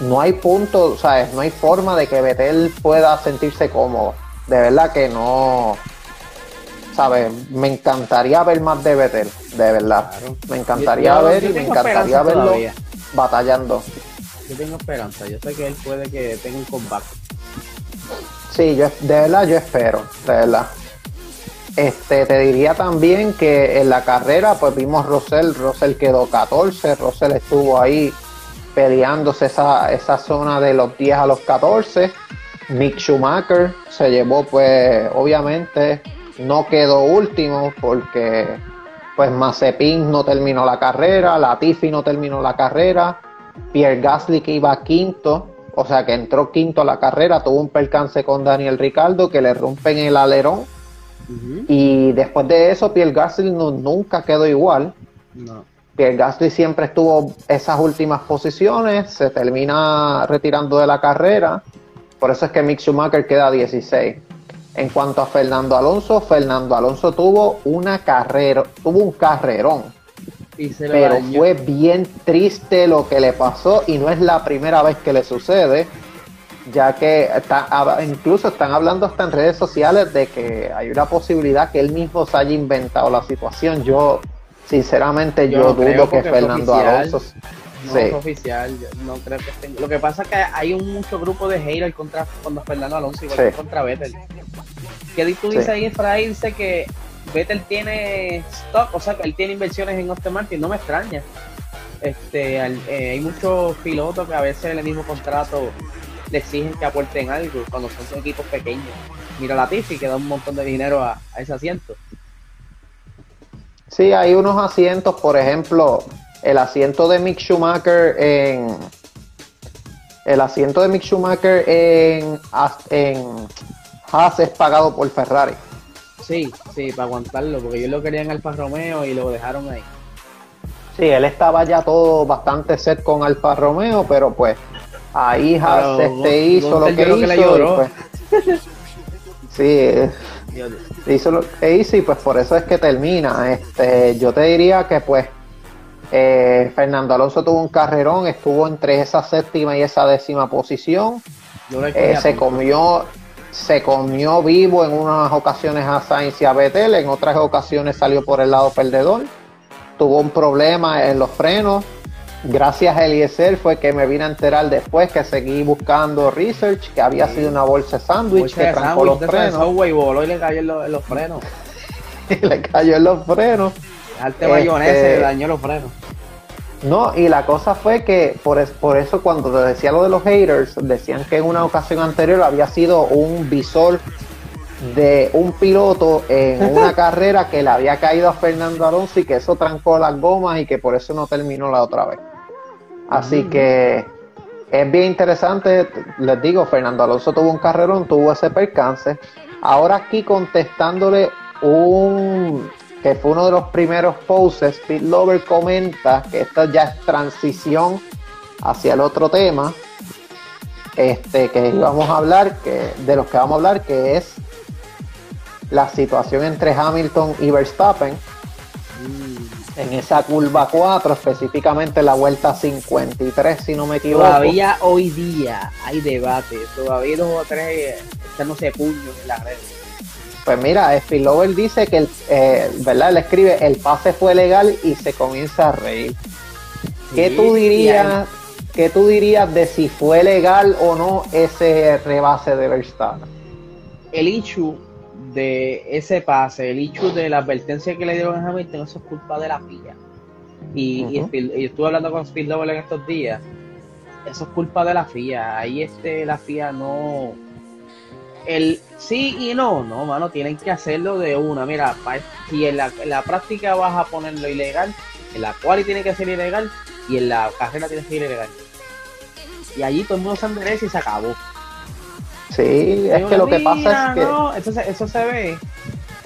no 0.00 0.20
hay 0.20 0.34
punto, 0.34 0.96
¿sabes? 0.98 1.32
No 1.32 1.40
hay 1.40 1.50
forma 1.50 1.96
de 1.96 2.06
que 2.06 2.20
Vettel 2.20 2.72
pueda 2.82 3.18
sentirse 3.22 3.70
cómodo. 3.70 4.14
De 4.46 4.56
verdad 4.56 4.92
que 4.92 5.08
no. 5.08 5.76
¿Sabes? 6.96 7.30
Me 7.50 7.68
encantaría 7.68 8.42
ver 8.42 8.60
más 8.62 8.82
de 8.82 8.94
Vettel, 8.94 9.30
de 9.52 9.72
verdad. 9.72 10.10
Claro. 10.18 10.36
Me 10.48 10.56
encantaría 10.56 11.14
Yo- 11.14 11.20
yo- 11.20 11.26
ver 11.28 11.42
yo 11.42 11.50
y 11.50 11.52
me 11.52 11.66
encantaría 11.66 12.22
verlo 12.22 12.42
todavía. 12.44 12.74
batallando. 13.12 13.82
Yo 14.48 14.56
tengo 14.56 14.76
esperanza. 14.78 15.26
Yo 15.26 15.38
sé 15.42 15.54
que 15.54 15.66
él 15.66 15.76
puede 15.84 16.10
que 16.10 16.38
tenga 16.42 16.56
un 16.56 16.64
comeback. 16.64 17.02
Sí, 18.52 18.76
yo 18.76 18.90
de 19.00 19.20
verdad 19.20 19.46
yo 19.46 19.56
espero, 19.58 20.02
de 20.26 20.32
verdad. 20.32 20.66
Este, 21.76 22.24
te 22.24 22.38
diría 22.38 22.72
también 22.72 23.34
que 23.34 23.78
en 23.82 23.90
la 23.90 24.02
carrera, 24.02 24.54
pues 24.54 24.74
vimos 24.74 25.04
Russell, 25.04 25.52
Russell 25.52 25.92
quedó 25.96 26.24
14, 26.30 26.94
Russell 26.94 27.32
estuvo 27.32 27.78
ahí 27.78 28.10
peleándose 28.74 29.46
esa, 29.46 29.92
esa 29.92 30.16
zona 30.16 30.58
de 30.60 30.72
los 30.72 30.96
10 30.96 31.18
a 31.18 31.26
los 31.26 31.40
14. 31.40 32.10
Mick 32.70 32.96
Schumacher 32.98 33.74
se 33.90 34.08
llevó, 34.10 34.44
pues, 34.44 35.08
obviamente, 35.14 36.00
no 36.38 36.66
quedó 36.66 37.04
último 37.04 37.72
porque, 37.80 38.46
pues, 39.16 39.30
Mazepin 39.30 40.10
no 40.10 40.24
terminó 40.24 40.64
la 40.64 40.78
carrera, 40.78 41.38
Latifi 41.38 41.90
no 41.90 42.02
terminó 42.02 42.40
la 42.42 42.54
carrera, 42.56 43.18
Pierre 43.72 44.00
Gasly 44.00 44.40
que 44.40 44.52
iba 44.52 44.82
quinto, 44.82 45.48
o 45.74 45.84
sea 45.84 46.04
que 46.04 46.14
entró 46.14 46.50
quinto 46.52 46.82
a 46.82 46.84
la 46.84 46.98
carrera, 46.98 47.42
tuvo 47.42 47.60
un 47.60 47.68
percance 47.68 48.22
con 48.24 48.44
Daniel 48.44 48.78
Ricardo 48.78 49.28
que 49.30 49.40
le 49.40 49.54
rompen 49.54 49.98
el 49.98 50.16
alerón 50.16 50.64
y 51.68 52.12
después 52.12 52.46
de 52.46 52.70
eso 52.70 52.92
Pierre 52.92 53.12
Gasly 53.12 53.50
no- 53.50 53.70
nunca 53.72 54.22
quedó 54.22 54.46
igual. 54.46 54.94
No. 55.34 55.64
Pierre 55.96 56.16
Gasly 56.16 56.50
siempre 56.50 56.84
estuvo 56.86 57.32
esas 57.48 57.80
últimas 57.80 58.20
posiciones, 58.22 59.10
se 59.10 59.30
termina 59.30 60.26
retirando 60.26 60.78
de 60.78 60.86
la 60.86 61.00
carrera, 61.00 61.62
por 62.18 62.30
eso 62.30 62.44
es 62.46 62.52
que 62.52 62.62
Mick 62.62 62.78
Schumacher 62.80 63.26
queda 63.26 63.50
16. 63.50 64.16
En 64.76 64.90
cuanto 64.90 65.22
a 65.22 65.26
Fernando 65.26 65.76
Alonso, 65.76 66.20
Fernando 66.20 66.76
Alonso 66.76 67.12
tuvo 67.12 67.60
una 67.64 67.98
carrera, 68.00 68.62
tuvo 68.82 68.98
un 69.00 69.12
carrerón, 69.12 69.84
Y 70.58 70.68
se 70.70 70.86
le 70.86 70.92
pero 70.92 71.14
dañó. 71.14 71.38
fue 71.38 71.54
bien 71.54 72.06
triste 72.24 72.86
lo 72.86 73.08
que 73.08 73.18
le 73.20 73.32
pasó 73.32 73.82
y 73.86 73.96
no 73.98 74.10
es 74.10 74.20
la 74.20 74.44
primera 74.44 74.82
vez 74.82 74.96
que 74.98 75.12
le 75.14 75.24
sucede, 75.24 75.86
ya 76.72 76.94
que 76.94 77.24
está- 77.34 77.98
incluso 78.04 78.48
están 78.48 78.72
hablando 78.72 79.06
hasta 79.06 79.24
en 79.24 79.32
redes 79.32 79.56
sociales 79.56 80.12
de 80.12 80.26
que 80.26 80.70
hay 80.74 80.90
una 80.90 81.06
posibilidad 81.06 81.70
que 81.70 81.80
él 81.80 81.92
mismo 81.92 82.26
se 82.26 82.36
haya 82.36 82.52
inventado 82.52 83.08
la 83.08 83.22
situación. 83.22 83.82
Yo, 83.82 84.20
sinceramente, 84.68 85.48
Yo 85.48 85.58
yo, 85.58 85.68
no 85.68 85.76
creo 85.76 85.94
dudo 86.06 86.10
que 86.10 86.22
Fernando. 86.22 86.74
Alonso... 86.74 87.22
No 87.86 87.92
sí. 87.92 87.98
es 88.00 88.12
oficial, 88.12 88.78
yo 88.80 88.88
no 89.04 89.14
creo 89.18 89.38
que 89.38 89.50
estén. 89.50 89.76
Lo 89.80 89.88
que 89.88 89.98
pasa 89.98 90.22
es 90.22 90.28
que 90.28 90.36
hay 90.36 90.72
un 90.72 90.92
mucho 90.92 91.18
grupo 91.18 91.48
de 91.48 91.60
haters 91.60 91.94
contra 91.94 92.26
cuando 92.42 92.62
Fernando 92.62 92.96
Alonso 92.96 93.24
igual 93.24 93.38
Sí. 93.38 93.44
que 93.44 93.52
contra 93.52 93.82
Vettel. 93.82 94.14
Que 95.14 95.34
tú 95.34 95.48
dices 95.50 95.68
ahí, 95.68 95.84
Efraín 95.86 96.30
dice 96.30 96.52
que 96.52 96.86
Vettel 97.34 97.62
tiene 97.62 98.38
stock, 98.52 98.94
o 98.94 99.00
sea 99.00 99.14
que 99.16 99.22
él 99.22 99.34
tiene 99.34 99.54
inversiones 99.54 99.98
en 99.98 100.10
Aston 100.10 100.32
Martin, 100.32 100.60
no 100.60 100.68
me 100.68 100.76
extraña. 100.76 101.22
Este, 102.00 102.60
al- 102.60 102.78
eh, 102.88 103.10
hay 103.12 103.20
muchos 103.20 103.76
pilotos 103.78 104.28
que 104.28 104.34
a 104.34 104.40
veces 104.42 104.66
en 104.66 104.78
el 104.78 104.84
mismo 104.84 105.02
contrato 105.02 105.70
le 106.30 106.38
exigen 106.38 106.74
que 106.74 106.84
aporten 106.84 107.30
algo 107.30 107.62
cuando 107.70 107.88
son 107.88 108.18
equipos 108.18 108.44
pequeños. 108.46 108.84
Mira 109.40 109.54
la 109.54 109.68
Tiffy 109.68 109.98
que 109.98 110.06
da 110.08 110.16
un 110.16 110.26
montón 110.28 110.54
de 110.56 110.64
dinero 110.64 111.02
a, 111.02 111.20
a 111.34 111.40
ese 111.40 111.52
asiento. 111.54 111.94
Sí, 113.88 114.12
hay 114.12 114.34
unos 114.34 114.56
asientos, 114.62 115.20
por 115.20 115.36
ejemplo, 115.36 116.04
el 116.42 116.58
asiento 116.58 117.08
de 117.08 117.18
Mick 117.18 117.38
Schumacher 117.38 118.16
en... 118.18 118.76
El 120.24 120.40
asiento 120.40 120.80
de 120.82 120.88
Mick 120.88 121.02
Schumacher 121.02 121.64
en, 121.68 122.40
en 122.90 123.46
Haas 124.10 124.40
es 124.40 124.48
pagado 124.50 124.94
por 124.94 125.08
Ferrari. 125.10 125.54
Sí, 126.20 126.52
sí, 126.74 126.90
para 126.90 127.04
aguantarlo, 127.04 127.60
porque 127.60 127.78
ellos 127.78 127.90
lo 127.90 128.02
querían 128.02 128.30
Alfa 128.32 128.50
Romeo 128.52 129.04
y 129.04 129.14
lo 129.14 129.30
dejaron 129.30 129.68
ahí. 129.70 129.82
Sí, 130.96 131.04
él 131.04 131.24
estaba 131.24 131.62
ya 131.62 131.82
todo 131.82 132.26
bastante 132.26 132.76
set 132.78 133.02
con 133.04 133.22
Alfa 133.22 133.54
Romeo, 133.54 134.04
pero 134.08 134.34
pues 134.34 134.56
ahí 135.14 135.56
Haas 135.56 135.96
Pero 135.98 136.24
este, 136.24 136.46
hizo 136.46 136.80
lo 136.80 136.86
que 136.86 137.02
hizo. 137.02 137.18
que 137.18 137.36
lloró. 137.36 137.76
pues, 137.76 137.90
sí, 139.52 139.62
eh, 139.62 140.10
hizo 141.06 141.30
lo 141.30 141.44
que 141.60 141.76
hizo 141.76 141.96
y 141.96 142.02
pues 142.02 142.18
por 142.18 142.38
eso 142.38 142.56
es 142.56 142.64
que 142.64 142.78
termina. 142.78 143.52
Este, 143.52 144.18
yo 144.18 144.32
te 144.32 144.42
diría 144.42 144.88
que 144.88 145.00
pues 145.00 145.28
eh, 146.12 146.72
Fernando 146.74 147.14
Alonso 147.14 147.42
tuvo 147.42 147.60
un 147.60 147.68
carrerón, 147.68 148.26
estuvo 148.26 148.66
entre 148.66 149.00
esa 149.00 149.22
séptima 149.22 149.76
y 149.76 149.82
esa 149.82 150.06
décima 150.06 150.48
posición. 150.48 151.22
Eh, 151.94 152.16
se 152.20 152.36
comió 152.36 153.04
se 153.50 153.82
comió 153.82 154.42
vivo 154.42 154.84
en 154.84 154.92
unas 154.92 155.32
ocasiones 155.32 155.86
a 155.86 156.00
Sainz 156.02 156.40
y 156.42 156.44
a 156.44 156.52
Vettel, 156.52 156.94
en 156.94 157.08
otras 157.08 157.36
ocasiones 157.36 157.96
salió 157.96 158.22
por 158.22 158.40
el 158.40 158.50
lado 158.50 158.70
perdedor. 158.70 159.22
Tuvo 159.98 160.18
un 160.18 160.28
problema 160.28 161.06
en 161.06 161.18
los 161.18 161.30
frenos. 161.30 161.82
Gracias 162.44 162.96
a 162.96 163.06
Eliezer 163.06 163.56
fue 163.56 163.78
que 163.78 163.94
me 163.94 164.06
vine 164.06 164.24
a 164.24 164.26
enterar 164.26 164.68
después 164.68 165.10
que 165.10 165.24
seguí 165.24 165.62
buscando 165.62 166.30
research 166.30 166.92
que 166.92 167.00
había 167.00 167.26
sido 167.28 167.48
una 167.48 167.62
bolsa 167.62 167.98
de 167.98 168.04
sándwich 168.04 168.54
que 168.54 168.72
trancó 168.72 169.04
los 169.04 169.18
frenos 169.18 169.54
Subway 169.54 169.90
voló 169.90 170.22
y 170.22 170.26
le 170.26 170.38
cayó 170.38 170.60
en 170.60 170.66
los, 170.66 170.86
en 170.86 170.92
los 170.92 171.04
frenos. 171.04 171.40
y 172.28 172.34
le 172.46 172.60
cayó 172.60 172.96
en 172.96 173.04
los 173.04 173.24
frenos. 173.24 173.72
Arte 174.20 174.44
Este- 174.44 174.48
mayonesa 174.48 174.92
le 174.92 175.18
dañó 175.20 175.48
los 175.48 175.60
frenos. 175.60 175.90
No, 176.82 177.14
y 177.16 177.28
la 177.28 177.46
cosa 177.46 177.74
fue 177.74 178.04
que 178.04 178.38
por, 178.42 178.58
es- 178.58 178.70
por 178.70 178.96
eso 178.96 179.22
cuando 179.22 179.50
te 179.50 179.58
decía 179.66 179.92
lo 179.92 180.02
de 180.02 180.08
los 180.08 180.22
haters, 180.22 180.74
decían 180.80 181.24
que 181.24 181.38
en 181.38 181.44
una 181.44 181.64
ocasión 181.64 182.00
anterior 182.00 182.42
había 182.42 182.66
sido 182.66 183.04
un 183.04 183.48
visor 183.48 183.98
de 184.94 185.30
un 185.32 185.52
piloto 185.52 186.22
en 186.28 186.62
una 186.76 186.92
carrera 186.92 187.48
que 187.48 187.62
le 187.62 187.70
había 187.70 187.96
caído 187.98 188.28
a 188.28 188.34
Fernando 188.34 188.86
Alonso 188.86 189.20
y 189.20 189.24
que 189.24 189.36
eso 189.36 189.56
trancó 189.56 189.98
las 189.98 190.20
gomas 190.20 190.60
y 190.60 190.66
que 190.66 190.78
por 190.78 190.94
eso 190.94 191.14
no 191.14 191.26
terminó 191.26 191.70
la 191.70 191.82
otra 191.82 192.06
vez. 192.06 192.18
Así 193.08 193.44
mm. 193.44 193.50
que 193.50 194.04
es 194.70 194.92
bien 194.92 195.04
interesante, 195.04 195.88
les 196.18 196.42
digo, 196.42 196.66
Fernando 196.66 197.04
Alonso 197.04 197.32
tuvo 197.32 197.50
un 197.50 197.58
carrerón, 197.58 198.06
tuvo 198.06 198.32
ese 198.32 198.50
percance. 198.50 199.18
Ahora 199.62 199.96
aquí 199.96 200.22
contestándole 200.22 201.30
un 201.62 202.68
que 203.06 203.14
fue 203.14 203.30
uno 203.30 203.46
de 203.46 203.52
los 203.52 203.68
primeros 203.68 204.16
poses, 204.26 204.80
Pete 204.84 205.04
Lover 205.04 205.44
comenta 205.44 206.24
que 206.28 206.40
esta 206.40 206.64
ya 206.72 206.82
es 206.82 207.00
transición 207.02 208.02
hacia 208.62 208.94
el 208.94 209.00
otro 209.00 209.28
tema 209.28 209.72
este 210.96 211.48
que 211.50 211.68
íbamos 211.68 212.10
a 212.10 212.16
hablar, 212.16 212.56
que 212.64 212.92
de 213.06 213.14
los 213.14 213.28
que 213.28 213.36
vamos 213.36 213.52
a 213.52 213.54
hablar, 213.58 213.84
que 213.84 214.16
es 214.16 214.32
la 215.70 215.88
situación 215.88 216.42
entre 216.42 216.72
Hamilton 216.74 217.36
y 217.38 217.52
Verstappen 217.52 218.14
mm. 218.14 219.78
en 219.78 219.92
esa 219.92 220.24
curva 220.24 220.68
4, 220.68 221.12
específicamente 221.12 222.02
la 222.02 222.14
vuelta 222.14 222.56
53, 222.56 223.60
si 223.60 223.76
no 223.76 223.86
me 223.86 223.98
equivoco. 223.98 224.24
Todavía 224.24 224.78
hoy 224.80 225.10
día 225.10 225.70
hay 225.84 226.00
debate, 226.00 226.58
todavía 226.74 227.18
dos 227.18 227.42
o 227.42 227.44
tres 227.46 228.02
echándose 228.34 228.72
puños 228.72 229.14
en 229.22 229.28
las 229.28 229.44
redes. 229.44 229.85
Pues 230.46 230.62
mira, 230.62 230.96
Spillover 231.00 231.56
dice 231.56 231.88
que, 231.88 231.98
el, 231.98 232.08
eh, 232.30 232.70
¿verdad? 232.84 233.10
Él 233.10 233.16
escribe, 233.16 233.66
el 233.66 233.76
pase 233.78 234.12
fue 234.12 234.32
legal 234.32 234.76
y 234.84 234.94
se 234.94 235.12
comienza 235.12 235.70
a 235.70 235.72
reír. 235.72 236.14
¿Qué 237.16 237.30
tú 237.30 237.54
dirías? 237.54 238.28
¿Qué 238.72 238.88
tú 238.88 239.08
dirías 239.08 239.52
de 239.52 239.66
si 239.66 239.88
fue 239.88 240.22
legal 240.22 240.76
o 240.80 240.94
no 240.94 241.24
ese 241.32 241.98
rebase 241.98 242.54
de 242.54 242.68
Verstappen? 242.68 243.28
El 244.12 244.28
issue 244.28 244.76
de 245.34 245.82
ese 245.90 246.20
pase, 246.20 246.70
el 246.70 246.78
hecho 246.78 247.10
de 247.10 247.28
la 247.28 247.38
advertencia 247.38 247.96
que 247.98 248.06
le 248.06 248.14
dieron 248.14 248.36
a 248.36 248.48
Hamilton, 248.48 248.82
eso 248.82 249.00
es 249.00 249.04
culpa 249.06 249.40
de 249.40 249.48
la 249.48 249.58
FIA. 249.58 249.96
Y, 250.76 251.18
estuve 251.64 251.86
hablando 251.86 252.12
con 252.12 252.24
Speedlover 252.24 252.70
en 252.70 252.76
estos 252.76 253.04
días, 253.06 253.40
eso 254.30 254.44
es 254.44 254.50
culpa 254.50 254.84
de 254.84 254.94
la 254.94 255.06
FIA. 255.06 255.58
Ahí 255.58 255.82
este, 255.82 256.24
la 256.24 256.38
FIA 256.38 256.70
no. 256.70 257.32
El 258.46 258.80
sí 258.98 259.36
y 259.38 259.54
no, 259.54 259.82
no, 259.84 260.04
mano, 260.04 260.30
tienen 260.30 260.56
que 260.56 260.70
hacerlo 260.70 261.18
de 261.18 261.36
una. 261.36 261.66
Mira, 261.66 261.96
si 262.48 262.66
en 262.66 262.76
la, 262.76 263.22
práctica 263.22 263.74
vas 263.74 263.94
a 263.94 264.04
ponerlo 264.04 264.48
ilegal, 264.48 264.94
en 265.34 265.42
la 265.42 265.54
cual 265.62 265.84
tiene 265.84 266.02
que 266.02 266.14
ser 266.14 266.28
ilegal 266.28 266.70
y 267.08 267.18
en 267.18 267.28
la 267.28 267.50
carrera 267.58 267.88
tiene 267.88 268.02
que 268.02 268.08
ser 268.08 268.22
ilegal. 268.22 268.48
Y 269.76 269.82
allí 269.82 270.04
todo 270.04 270.16
el 270.16 270.22
mundo 270.22 270.36
se 270.36 270.46
endereza 270.46 270.86
y 270.86 270.88
se 270.88 270.98
acabó. 270.98 271.34
Sí, 272.50 273.08
es 273.10 273.26
que 273.26 273.36
lo 273.36 273.46
que 273.46 273.60
pasa 273.60 274.08
es 274.08 274.14
que. 274.14 274.20
No, 274.20 274.54
entonces 274.54 274.88
eso 274.88 275.06
se 275.06 275.24
ve. 275.24 275.58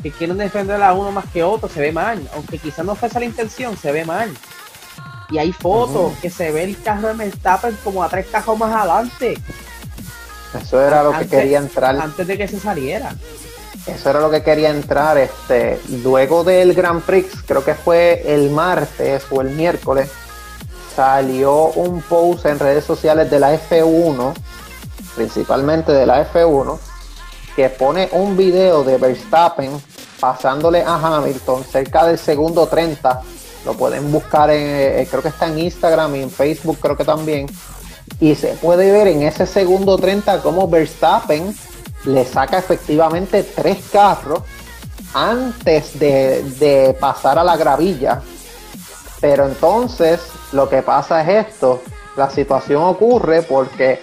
Que 0.02 0.11
quieren 0.11 0.38
defender 0.38 0.83
a 0.83 0.94
uno 0.94 1.12
más 1.12 1.26
que 1.26 1.42
otro, 1.42 1.68
se 1.68 1.80
ve 1.80 1.92
mal. 1.92 2.26
Aunque 2.35 2.59
quizás 2.59 2.85
no 2.85 2.94
fue 2.94 3.09
esa 3.09 3.18
la 3.18 3.26
intención, 3.26 3.76
se 3.76 3.92
ve 3.92 4.04
mal. 4.04 4.30
Y 5.30 5.38
hay 5.38 5.52
fotos 5.52 6.12
que 6.20 6.30
se 6.30 6.50
ve 6.50 6.64
el 6.64 6.80
carro 6.83 7.09
de 7.09 7.14
Verstappen 7.14 7.76
como 7.85 8.02
a 8.02 8.09
tres 8.09 8.26
cajos 8.26 8.59
más 8.59 8.74
adelante. 8.74 9.35
Eso 10.55 10.81
era 10.81 11.03
lo 11.03 11.19
que 11.19 11.29
quería 11.29 11.59
entrar. 11.59 11.97
Antes 11.97 12.27
de 12.27 12.37
que 12.37 12.49
se 12.49 12.59
saliera. 12.59 13.15
Eso 13.87 14.11
era 14.11 14.21
lo 14.21 14.31
que 14.31 14.43
quería 14.43 14.71
entrar. 14.71 15.17
Este, 15.19 15.81
luego 16.03 16.45
del 16.45 16.75
Grand 16.75 17.03
Prix, 17.03 17.43
creo 17.47 17.65
que 17.65 17.75
fue 17.75 18.23
el 18.27 18.51
martes 18.51 19.25
o 19.31 19.41
el 19.41 19.51
miércoles, 19.51 20.11
salió 20.95 21.67
un 21.67 22.03
post 22.03 22.47
en 22.47 22.59
redes 22.59 22.85
sociales 22.85 23.31
de 23.31 23.41
la 23.41 23.55
F1 23.55 24.35
principalmente 25.15 25.93
de 25.93 26.07
la 26.07 26.31
F1, 26.33 26.79
que 27.57 27.69
pone 27.69 28.09
un 28.13 28.37
video 28.37 28.85
de 28.85 28.97
Verstappen 28.97 29.71
pasándole 30.19 30.83
a 30.83 30.95
Hamilton 30.95 31.65
cerca 31.65 32.07
del 32.07 32.19
segundo 32.19 32.67
30. 32.67 33.21
Lo 33.65 33.75
pueden 33.75 34.11
buscar 34.11 34.51
en, 34.51 35.01
eh, 35.01 35.07
creo 35.11 35.23
que 35.23 35.29
está 35.29 35.49
en 35.49 35.59
Instagram 35.59 36.17
y 36.17 36.23
en 36.23 36.31
Facebook, 36.31 36.79
creo 36.81 36.97
que 36.97 37.05
también. 37.05 37.47
Y 38.18 38.35
se 38.35 38.49
puede 38.55 38.92
ver 38.92 39.09
en 39.09 39.23
ese 39.23 39.46
segundo 39.46 39.96
30 39.96 40.42
cómo 40.42 40.68
Verstappen 40.68 41.55
le 42.05 42.25
saca 42.25 42.59
efectivamente 42.59 43.42
tres 43.42 43.79
carros 43.92 44.40
antes 45.14 45.99
de, 45.99 46.42
de 46.59 46.96
pasar 46.99 47.38
a 47.38 47.44
la 47.44 47.57
gravilla. 47.57 48.20
Pero 49.20 49.46
entonces 49.46 50.20
lo 50.53 50.68
que 50.68 50.83
pasa 50.83 51.23
es 51.23 51.46
esto, 51.46 51.83
la 52.16 52.31
situación 52.31 52.83
ocurre 52.83 53.42
porque 53.42 54.01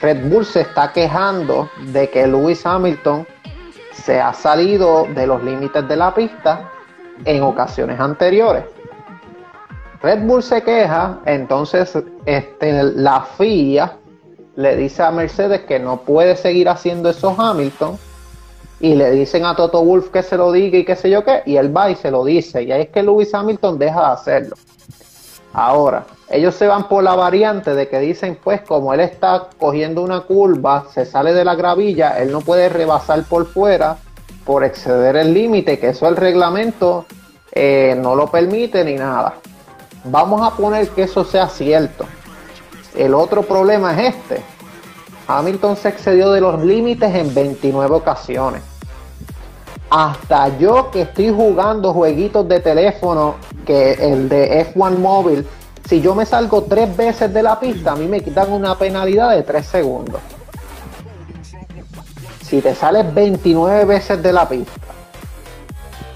Red 0.00 0.28
Bull 0.28 0.44
se 0.44 0.62
está 0.62 0.92
quejando 0.92 1.70
de 1.86 2.10
que 2.10 2.26
Lewis 2.26 2.64
Hamilton 2.64 3.26
se 3.92 4.20
ha 4.20 4.32
salido 4.32 5.06
de 5.14 5.26
los 5.26 5.42
límites 5.42 5.86
de 5.86 5.96
la 5.96 6.14
pista 6.14 6.70
en 7.24 7.42
ocasiones 7.42 7.98
anteriores. 8.00 8.64
Red 10.04 10.26
Bull 10.26 10.42
se 10.42 10.62
queja, 10.62 11.20
entonces 11.24 11.98
este, 12.26 12.82
la 12.82 13.22
FIA 13.22 13.96
le 14.54 14.76
dice 14.76 15.02
a 15.02 15.10
Mercedes 15.10 15.62
que 15.62 15.78
no 15.78 16.02
puede 16.02 16.36
seguir 16.36 16.68
haciendo 16.68 17.08
eso 17.08 17.34
Hamilton 17.36 17.96
y 18.80 18.96
le 18.96 19.12
dicen 19.12 19.46
a 19.46 19.56
Toto 19.56 19.82
Wolf 19.82 20.10
que 20.10 20.22
se 20.22 20.36
lo 20.36 20.52
diga 20.52 20.76
y 20.76 20.84
qué 20.84 20.94
sé 20.94 21.08
yo 21.08 21.24
qué, 21.24 21.42
y 21.46 21.56
él 21.56 21.74
va 21.74 21.88
y 21.88 21.94
se 21.94 22.10
lo 22.10 22.22
dice, 22.22 22.62
y 22.64 22.70
ahí 22.70 22.82
es 22.82 22.88
que 22.90 23.02
Lewis 23.02 23.32
Hamilton 23.32 23.78
deja 23.78 24.00
de 24.00 24.12
hacerlo. 24.12 24.56
Ahora, 25.54 26.04
ellos 26.28 26.54
se 26.54 26.66
van 26.66 26.86
por 26.86 27.02
la 27.02 27.14
variante 27.14 27.74
de 27.74 27.88
que 27.88 27.98
dicen, 28.00 28.38
pues 28.44 28.60
como 28.60 28.92
él 28.92 29.00
está 29.00 29.48
cogiendo 29.58 30.02
una 30.02 30.20
curva, 30.20 30.84
se 30.92 31.06
sale 31.06 31.32
de 31.32 31.46
la 31.46 31.54
gravilla, 31.54 32.18
él 32.18 32.30
no 32.30 32.42
puede 32.42 32.68
rebasar 32.68 33.24
por 33.24 33.46
fuera 33.46 33.96
por 34.44 34.64
exceder 34.64 35.16
el 35.16 35.32
límite, 35.32 35.78
que 35.78 35.88
eso 35.88 36.06
el 36.06 36.16
reglamento 36.16 37.06
eh, 37.52 37.96
no 37.98 38.14
lo 38.14 38.30
permite 38.30 38.84
ni 38.84 38.96
nada. 38.96 39.36
Vamos 40.04 40.42
a 40.42 40.54
poner 40.54 40.88
que 40.90 41.04
eso 41.04 41.24
sea 41.24 41.48
cierto. 41.48 42.04
El 42.94 43.14
otro 43.14 43.42
problema 43.42 43.92
es 44.00 44.14
este. 44.14 44.42
Hamilton 45.26 45.76
se 45.76 45.88
excedió 45.88 46.30
de 46.30 46.40
los 46.40 46.62
límites 46.62 47.14
en 47.14 47.34
29 47.34 47.96
ocasiones. 47.96 48.62
Hasta 49.88 50.58
yo 50.58 50.90
que 50.90 51.02
estoy 51.02 51.30
jugando 51.30 51.92
jueguitos 51.92 52.46
de 52.48 52.60
teléfono 52.60 53.36
que 53.64 53.92
el 53.92 54.28
de 54.28 54.74
F1 54.74 54.98
móvil, 54.98 55.46
si 55.88 56.00
yo 56.00 56.14
me 56.14 56.26
salgo 56.26 56.64
tres 56.64 56.94
veces 56.96 57.32
de 57.32 57.42
la 57.42 57.58
pista, 57.58 57.92
a 57.92 57.96
mí 57.96 58.06
me 58.06 58.20
quitan 58.20 58.52
una 58.52 58.76
penalidad 58.76 59.30
de 59.30 59.42
tres 59.42 59.66
segundos. 59.66 60.20
Si 62.42 62.60
te 62.60 62.74
sales 62.74 63.12
29 63.14 63.84
veces 63.84 64.22
de 64.22 64.32
la 64.32 64.48
pista, 64.48 64.72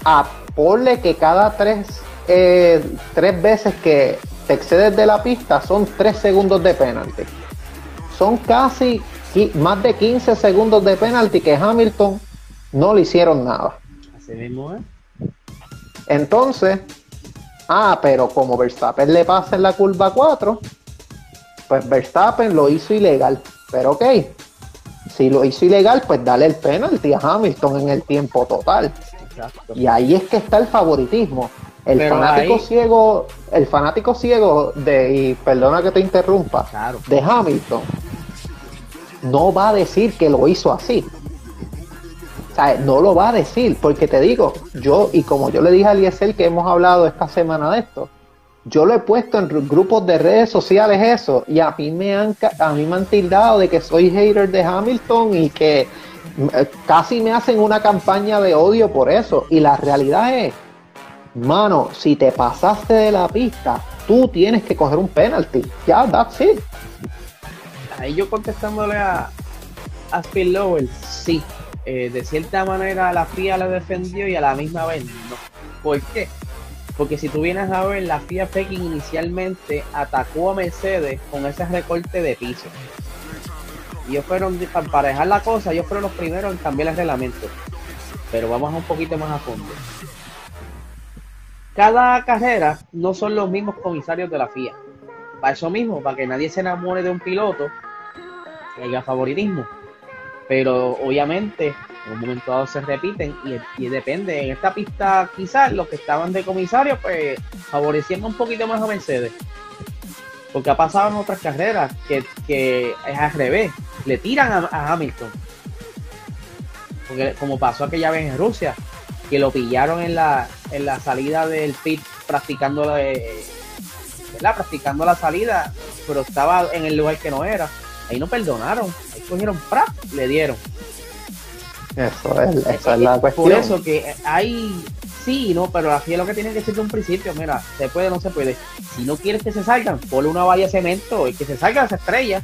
a 0.05 0.25
ponle 0.55 0.99
que 1.01 1.15
cada 1.15 1.55
tres, 1.57 2.01
eh, 2.29 2.83
tres 3.13 3.41
veces 3.41 3.73
que 3.83 4.17
te 4.47 4.53
excedes 4.53 4.95
de 4.95 5.05
la 5.05 5.21
pista 5.21 5.61
son 5.61 5.85
tres 5.97 6.17
segundos 6.17 6.63
de 6.63 6.73
penalti. 6.73 7.23
Son 8.17 8.37
casi 8.37 9.01
más 9.55 9.83
de 9.83 9.93
15 9.93 10.35
segundos 10.35 10.83
de 10.83 10.95
penalti 10.95 11.41
que 11.41 11.55
Hamilton 11.55 12.19
no 12.71 12.93
le 12.93 13.01
hicieron 13.01 13.43
nada. 13.43 13.77
Así 14.17 14.33
mismo, 14.33 14.73
¿eh? 14.73 14.79
Entonces, 16.07 16.79
Ah, 17.71 17.99
pero 18.01 18.27
como 18.29 18.57
Verstappen 18.57 19.13
le 19.13 19.23
pasa 19.23 19.55
en 19.55 19.61
la 19.61 19.73
curva 19.73 20.11
4, 20.11 20.59
pues 21.67 21.87
Verstappen 21.87 22.55
lo 22.55 22.67
hizo 22.67 22.95
ilegal. 22.95 23.39
Pero 23.71 23.91
ok, 23.91 24.03
si 25.15 25.29
lo 25.29 25.45
hizo 25.45 25.65
ilegal, 25.65 26.01
pues 26.07 26.25
dale 26.25 26.47
el 26.47 26.55
penalti 26.55 27.13
a 27.13 27.19
Hamilton 27.19 27.81
en 27.81 27.89
el 27.89 28.01
tiempo 28.01 28.47
total. 28.47 28.91
Y 29.75 29.85
ahí 29.85 30.15
es 30.15 30.23
que 30.23 30.37
está 30.37 30.57
el 30.57 30.65
favoritismo. 30.65 31.51
El 31.89 32.09
fanático 32.09 32.59
ciego, 32.59 33.27
el 33.51 33.67
fanático 33.67 34.15
ciego 34.15 34.71
de, 34.75 35.13
y 35.13 35.33
perdona 35.33 35.81
que 35.81 35.91
te 35.91 35.99
interrumpa, 35.99 36.67
de 37.07 37.19
Hamilton, 37.19 37.81
no 39.23 39.53
va 39.53 39.69
a 39.69 39.73
decir 39.73 40.13
que 40.13 40.29
lo 40.29 40.47
hizo 40.47 40.71
así 40.71 41.05
no 42.83 43.01
lo 43.01 43.15
va 43.15 43.29
a 43.29 43.33
decir, 43.33 43.77
porque 43.81 44.07
te 44.07 44.19
digo, 44.19 44.53
yo, 44.73 45.09
y 45.13 45.23
como 45.23 45.49
yo 45.49 45.61
le 45.61 45.71
dije 45.71 45.87
a 45.87 45.91
Eliezer 45.93 46.35
que 46.35 46.45
hemos 46.45 46.67
hablado 46.67 47.07
esta 47.07 47.27
semana 47.27 47.71
de 47.71 47.79
esto, 47.79 48.09
yo 48.65 48.85
lo 48.85 48.93
he 48.93 48.99
puesto 48.99 49.39
en 49.39 49.47
grupos 49.67 50.05
de 50.05 50.17
redes 50.17 50.49
sociales 50.49 51.01
eso, 51.01 51.43
y 51.47 51.59
a 51.59 51.73
mí 51.77 51.91
me 51.91 52.15
han, 52.15 52.35
a 52.59 52.73
mí 52.73 52.85
me 52.85 52.97
han 52.97 53.05
tildado 53.05 53.59
de 53.59 53.69
que 53.69 53.81
soy 53.81 54.09
hater 54.09 54.49
de 54.49 54.63
Hamilton 54.63 55.35
y 55.35 55.49
que 55.49 55.81
eh, 55.81 56.71
casi 56.85 57.21
me 57.21 57.31
hacen 57.31 57.59
una 57.59 57.81
campaña 57.81 58.41
de 58.41 58.53
odio 58.55 58.91
por 58.91 59.09
eso. 59.09 59.45
Y 59.49 59.59
la 59.59 59.77
realidad 59.77 60.37
es, 60.37 60.53
mano, 61.35 61.89
si 61.93 62.15
te 62.15 62.31
pasaste 62.31 62.93
de 62.93 63.11
la 63.11 63.27
pista, 63.27 63.83
tú 64.07 64.27
tienes 64.27 64.63
que 64.63 64.75
coger 64.75 64.97
un 64.97 65.07
penalty. 65.07 65.61
Ya, 65.85 66.05
that's 66.09 66.41
it. 66.41 66.59
Ahí 67.97 68.15
yo 68.15 68.29
contestándole 68.29 68.95
a, 68.95 69.29
a 70.11 70.21
Phil 70.23 70.53
Lowell, 70.53 70.89
sí, 71.07 71.43
eh, 71.85 72.09
de 72.11 72.23
cierta 72.23 72.65
manera 72.65 73.11
la 73.13 73.25
FIA 73.25 73.57
la 73.57 73.67
defendió 73.67 74.27
y 74.27 74.35
a 74.35 74.41
la 74.41 74.55
misma 74.55 74.85
vez 74.85 75.05
no. 75.05 75.35
¿Por 75.81 76.01
qué? 76.01 76.27
Porque 76.97 77.17
si 77.17 77.29
tú 77.29 77.41
vienes 77.41 77.71
a 77.71 77.83
ver, 77.85 78.03
la 78.03 78.19
FIA 78.19 78.45
fue 78.47 78.63
inicialmente 78.69 79.83
atacó 79.93 80.51
a 80.51 80.55
Mercedes 80.55 81.19
con 81.31 81.45
ese 81.45 81.65
recorte 81.65 82.21
de 82.21 82.35
piso. 82.35 82.67
ellos 84.09 84.25
fueron, 84.25 84.57
para 84.71 84.85
emparejar 84.85 85.27
la 85.27 85.41
cosa, 85.41 85.71
ellos 85.71 85.87
fueron 85.87 86.03
los 86.03 86.11
primeros 86.11 86.51
en 86.51 86.57
cambiar 86.57 86.89
el 86.89 86.97
reglamento. 86.97 87.47
Pero 88.31 88.49
vamos 88.49 88.73
un 88.73 88.83
poquito 88.83 89.17
más 89.17 89.31
a 89.31 89.39
fondo. 89.39 89.65
Cada 91.79 92.25
carrera 92.25 92.77
no 92.91 93.13
son 93.13 93.35
los 93.35 93.49
mismos 93.49 93.75
comisarios 93.75 94.29
de 94.29 94.37
la 94.37 94.49
FIA. 94.49 94.73
Para 95.39 95.53
eso 95.53 95.69
mismo, 95.69 96.03
para 96.03 96.17
que 96.17 96.27
nadie 96.27 96.49
se 96.49 96.59
enamore 96.59 97.01
de 97.01 97.09
un 97.09 97.21
piloto, 97.21 97.69
que 98.75 98.83
haya 98.83 99.01
favoritismo. 99.01 99.65
Pero 100.49 100.97
obviamente, 101.01 101.73
en 102.05 102.13
un 102.15 102.19
momento 102.19 102.51
dado 102.51 102.67
se 102.67 102.81
repiten 102.81 103.33
y, 103.77 103.87
depende. 103.87 104.41
En 104.41 104.51
esta 104.51 104.73
pista, 104.73 105.29
quizás 105.33 105.71
los 105.71 105.87
que 105.87 105.95
estaban 105.95 106.33
de 106.33 106.43
comisario, 106.43 106.99
pues 107.01 107.39
favoreciendo 107.69 108.27
un 108.27 108.33
poquito 108.33 108.67
más 108.67 108.81
a 108.81 108.85
Mercedes. 108.85 109.31
Porque 110.51 110.71
ha 110.71 110.75
pasado 110.75 111.11
en 111.11 111.15
otras 111.15 111.39
carreras 111.39 111.93
que, 112.09 112.93
es 113.07 113.17
al 113.17 113.31
revés. 113.31 113.71
Le 114.05 114.17
tiran 114.17 114.67
a, 114.69 114.91
Hamilton. 114.91 115.31
Porque 117.07 117.35
como 117.39 117.57
pasó 117.57 117.85
aquella 117.85 118.11
vez 118.11 118.29
en 118.29 118.37
Rusia, 118.37 118.75
que 119.29 119.39
lo 119.39 119.51
pillaron 119.51 120.01
en 120.01 120.15
la, 120.15 120.47
en 120.71 120.85
la 120.85 120.99
salida 120.99 121.47
del 121.47 121.73
pit 121.73 122.01
practicando 122.27 122.83
la, 122.83 122.95
¿verdad? 122.95 124.55
practicando 124.55 125.05
la 125.05 125.15
salida, 125.15 125.73
pero 126.07 126.21
estaba 126.21 126.67
en 126.73 126.85
el 126.85 126.95
lugar 126.95 127.17
que 127.17 127.31
no 127.31 127.43
era. 127.43 127.69
Ahí 128.09 128.19
no 128.19 128.27
perdonaron, 128.27 128.93
ahí 129.13 129.21
cogieron 129.21 129.59
¡prap! 129.69 129.89
le 130.13 130.27
dieron. 130.27 130.57
Eso 131.95 132.41
es, 132.41 132.55
eso 132.65 132.93
es 132.93 132.99
la 132.99 133.19
cuestión. 133.19 133.49
Por 133.49 133.51
eso 133.51 133.83
que 133.83 134.15
hay 134.23 134.83
sí, 135.29 135.53
no, 135.53 135.69
pero 135.69 135.91
así 135.91 136.13
es 136.13 136.17
lo 136.17 136.25
que 136.25 136.33
tiene 136.33 136.53
que 136.53 136.61
ser 136.61 136.75
de 136.75 136.81
un 136.81 136.87
principio. 136.87 137.33
Mira, 137.35 137.61
se 137.77 137.89
puede 137.89 138.07
o 138.07 138.11
no 138.11 138.19
se 138.19 138.29
puede. 138.29 138.55
Si 138.95 139.03
no 139.03 139.15
quieres 139.17 139.43
que 139.43 139.51
se 139.51 139.63
salgan, 139.63 139.99
ponle 139.99 140.29
una 140.29 140.43
valla 140.43 140.65
de 140.65 140.71
cemento 140.71 141.27
y 141.27 141.33
que 141.33 141.45
se 141.45 141.57
salgan 141.57 141.85
las 141.85 141.99
estrellas. 141.99 142.43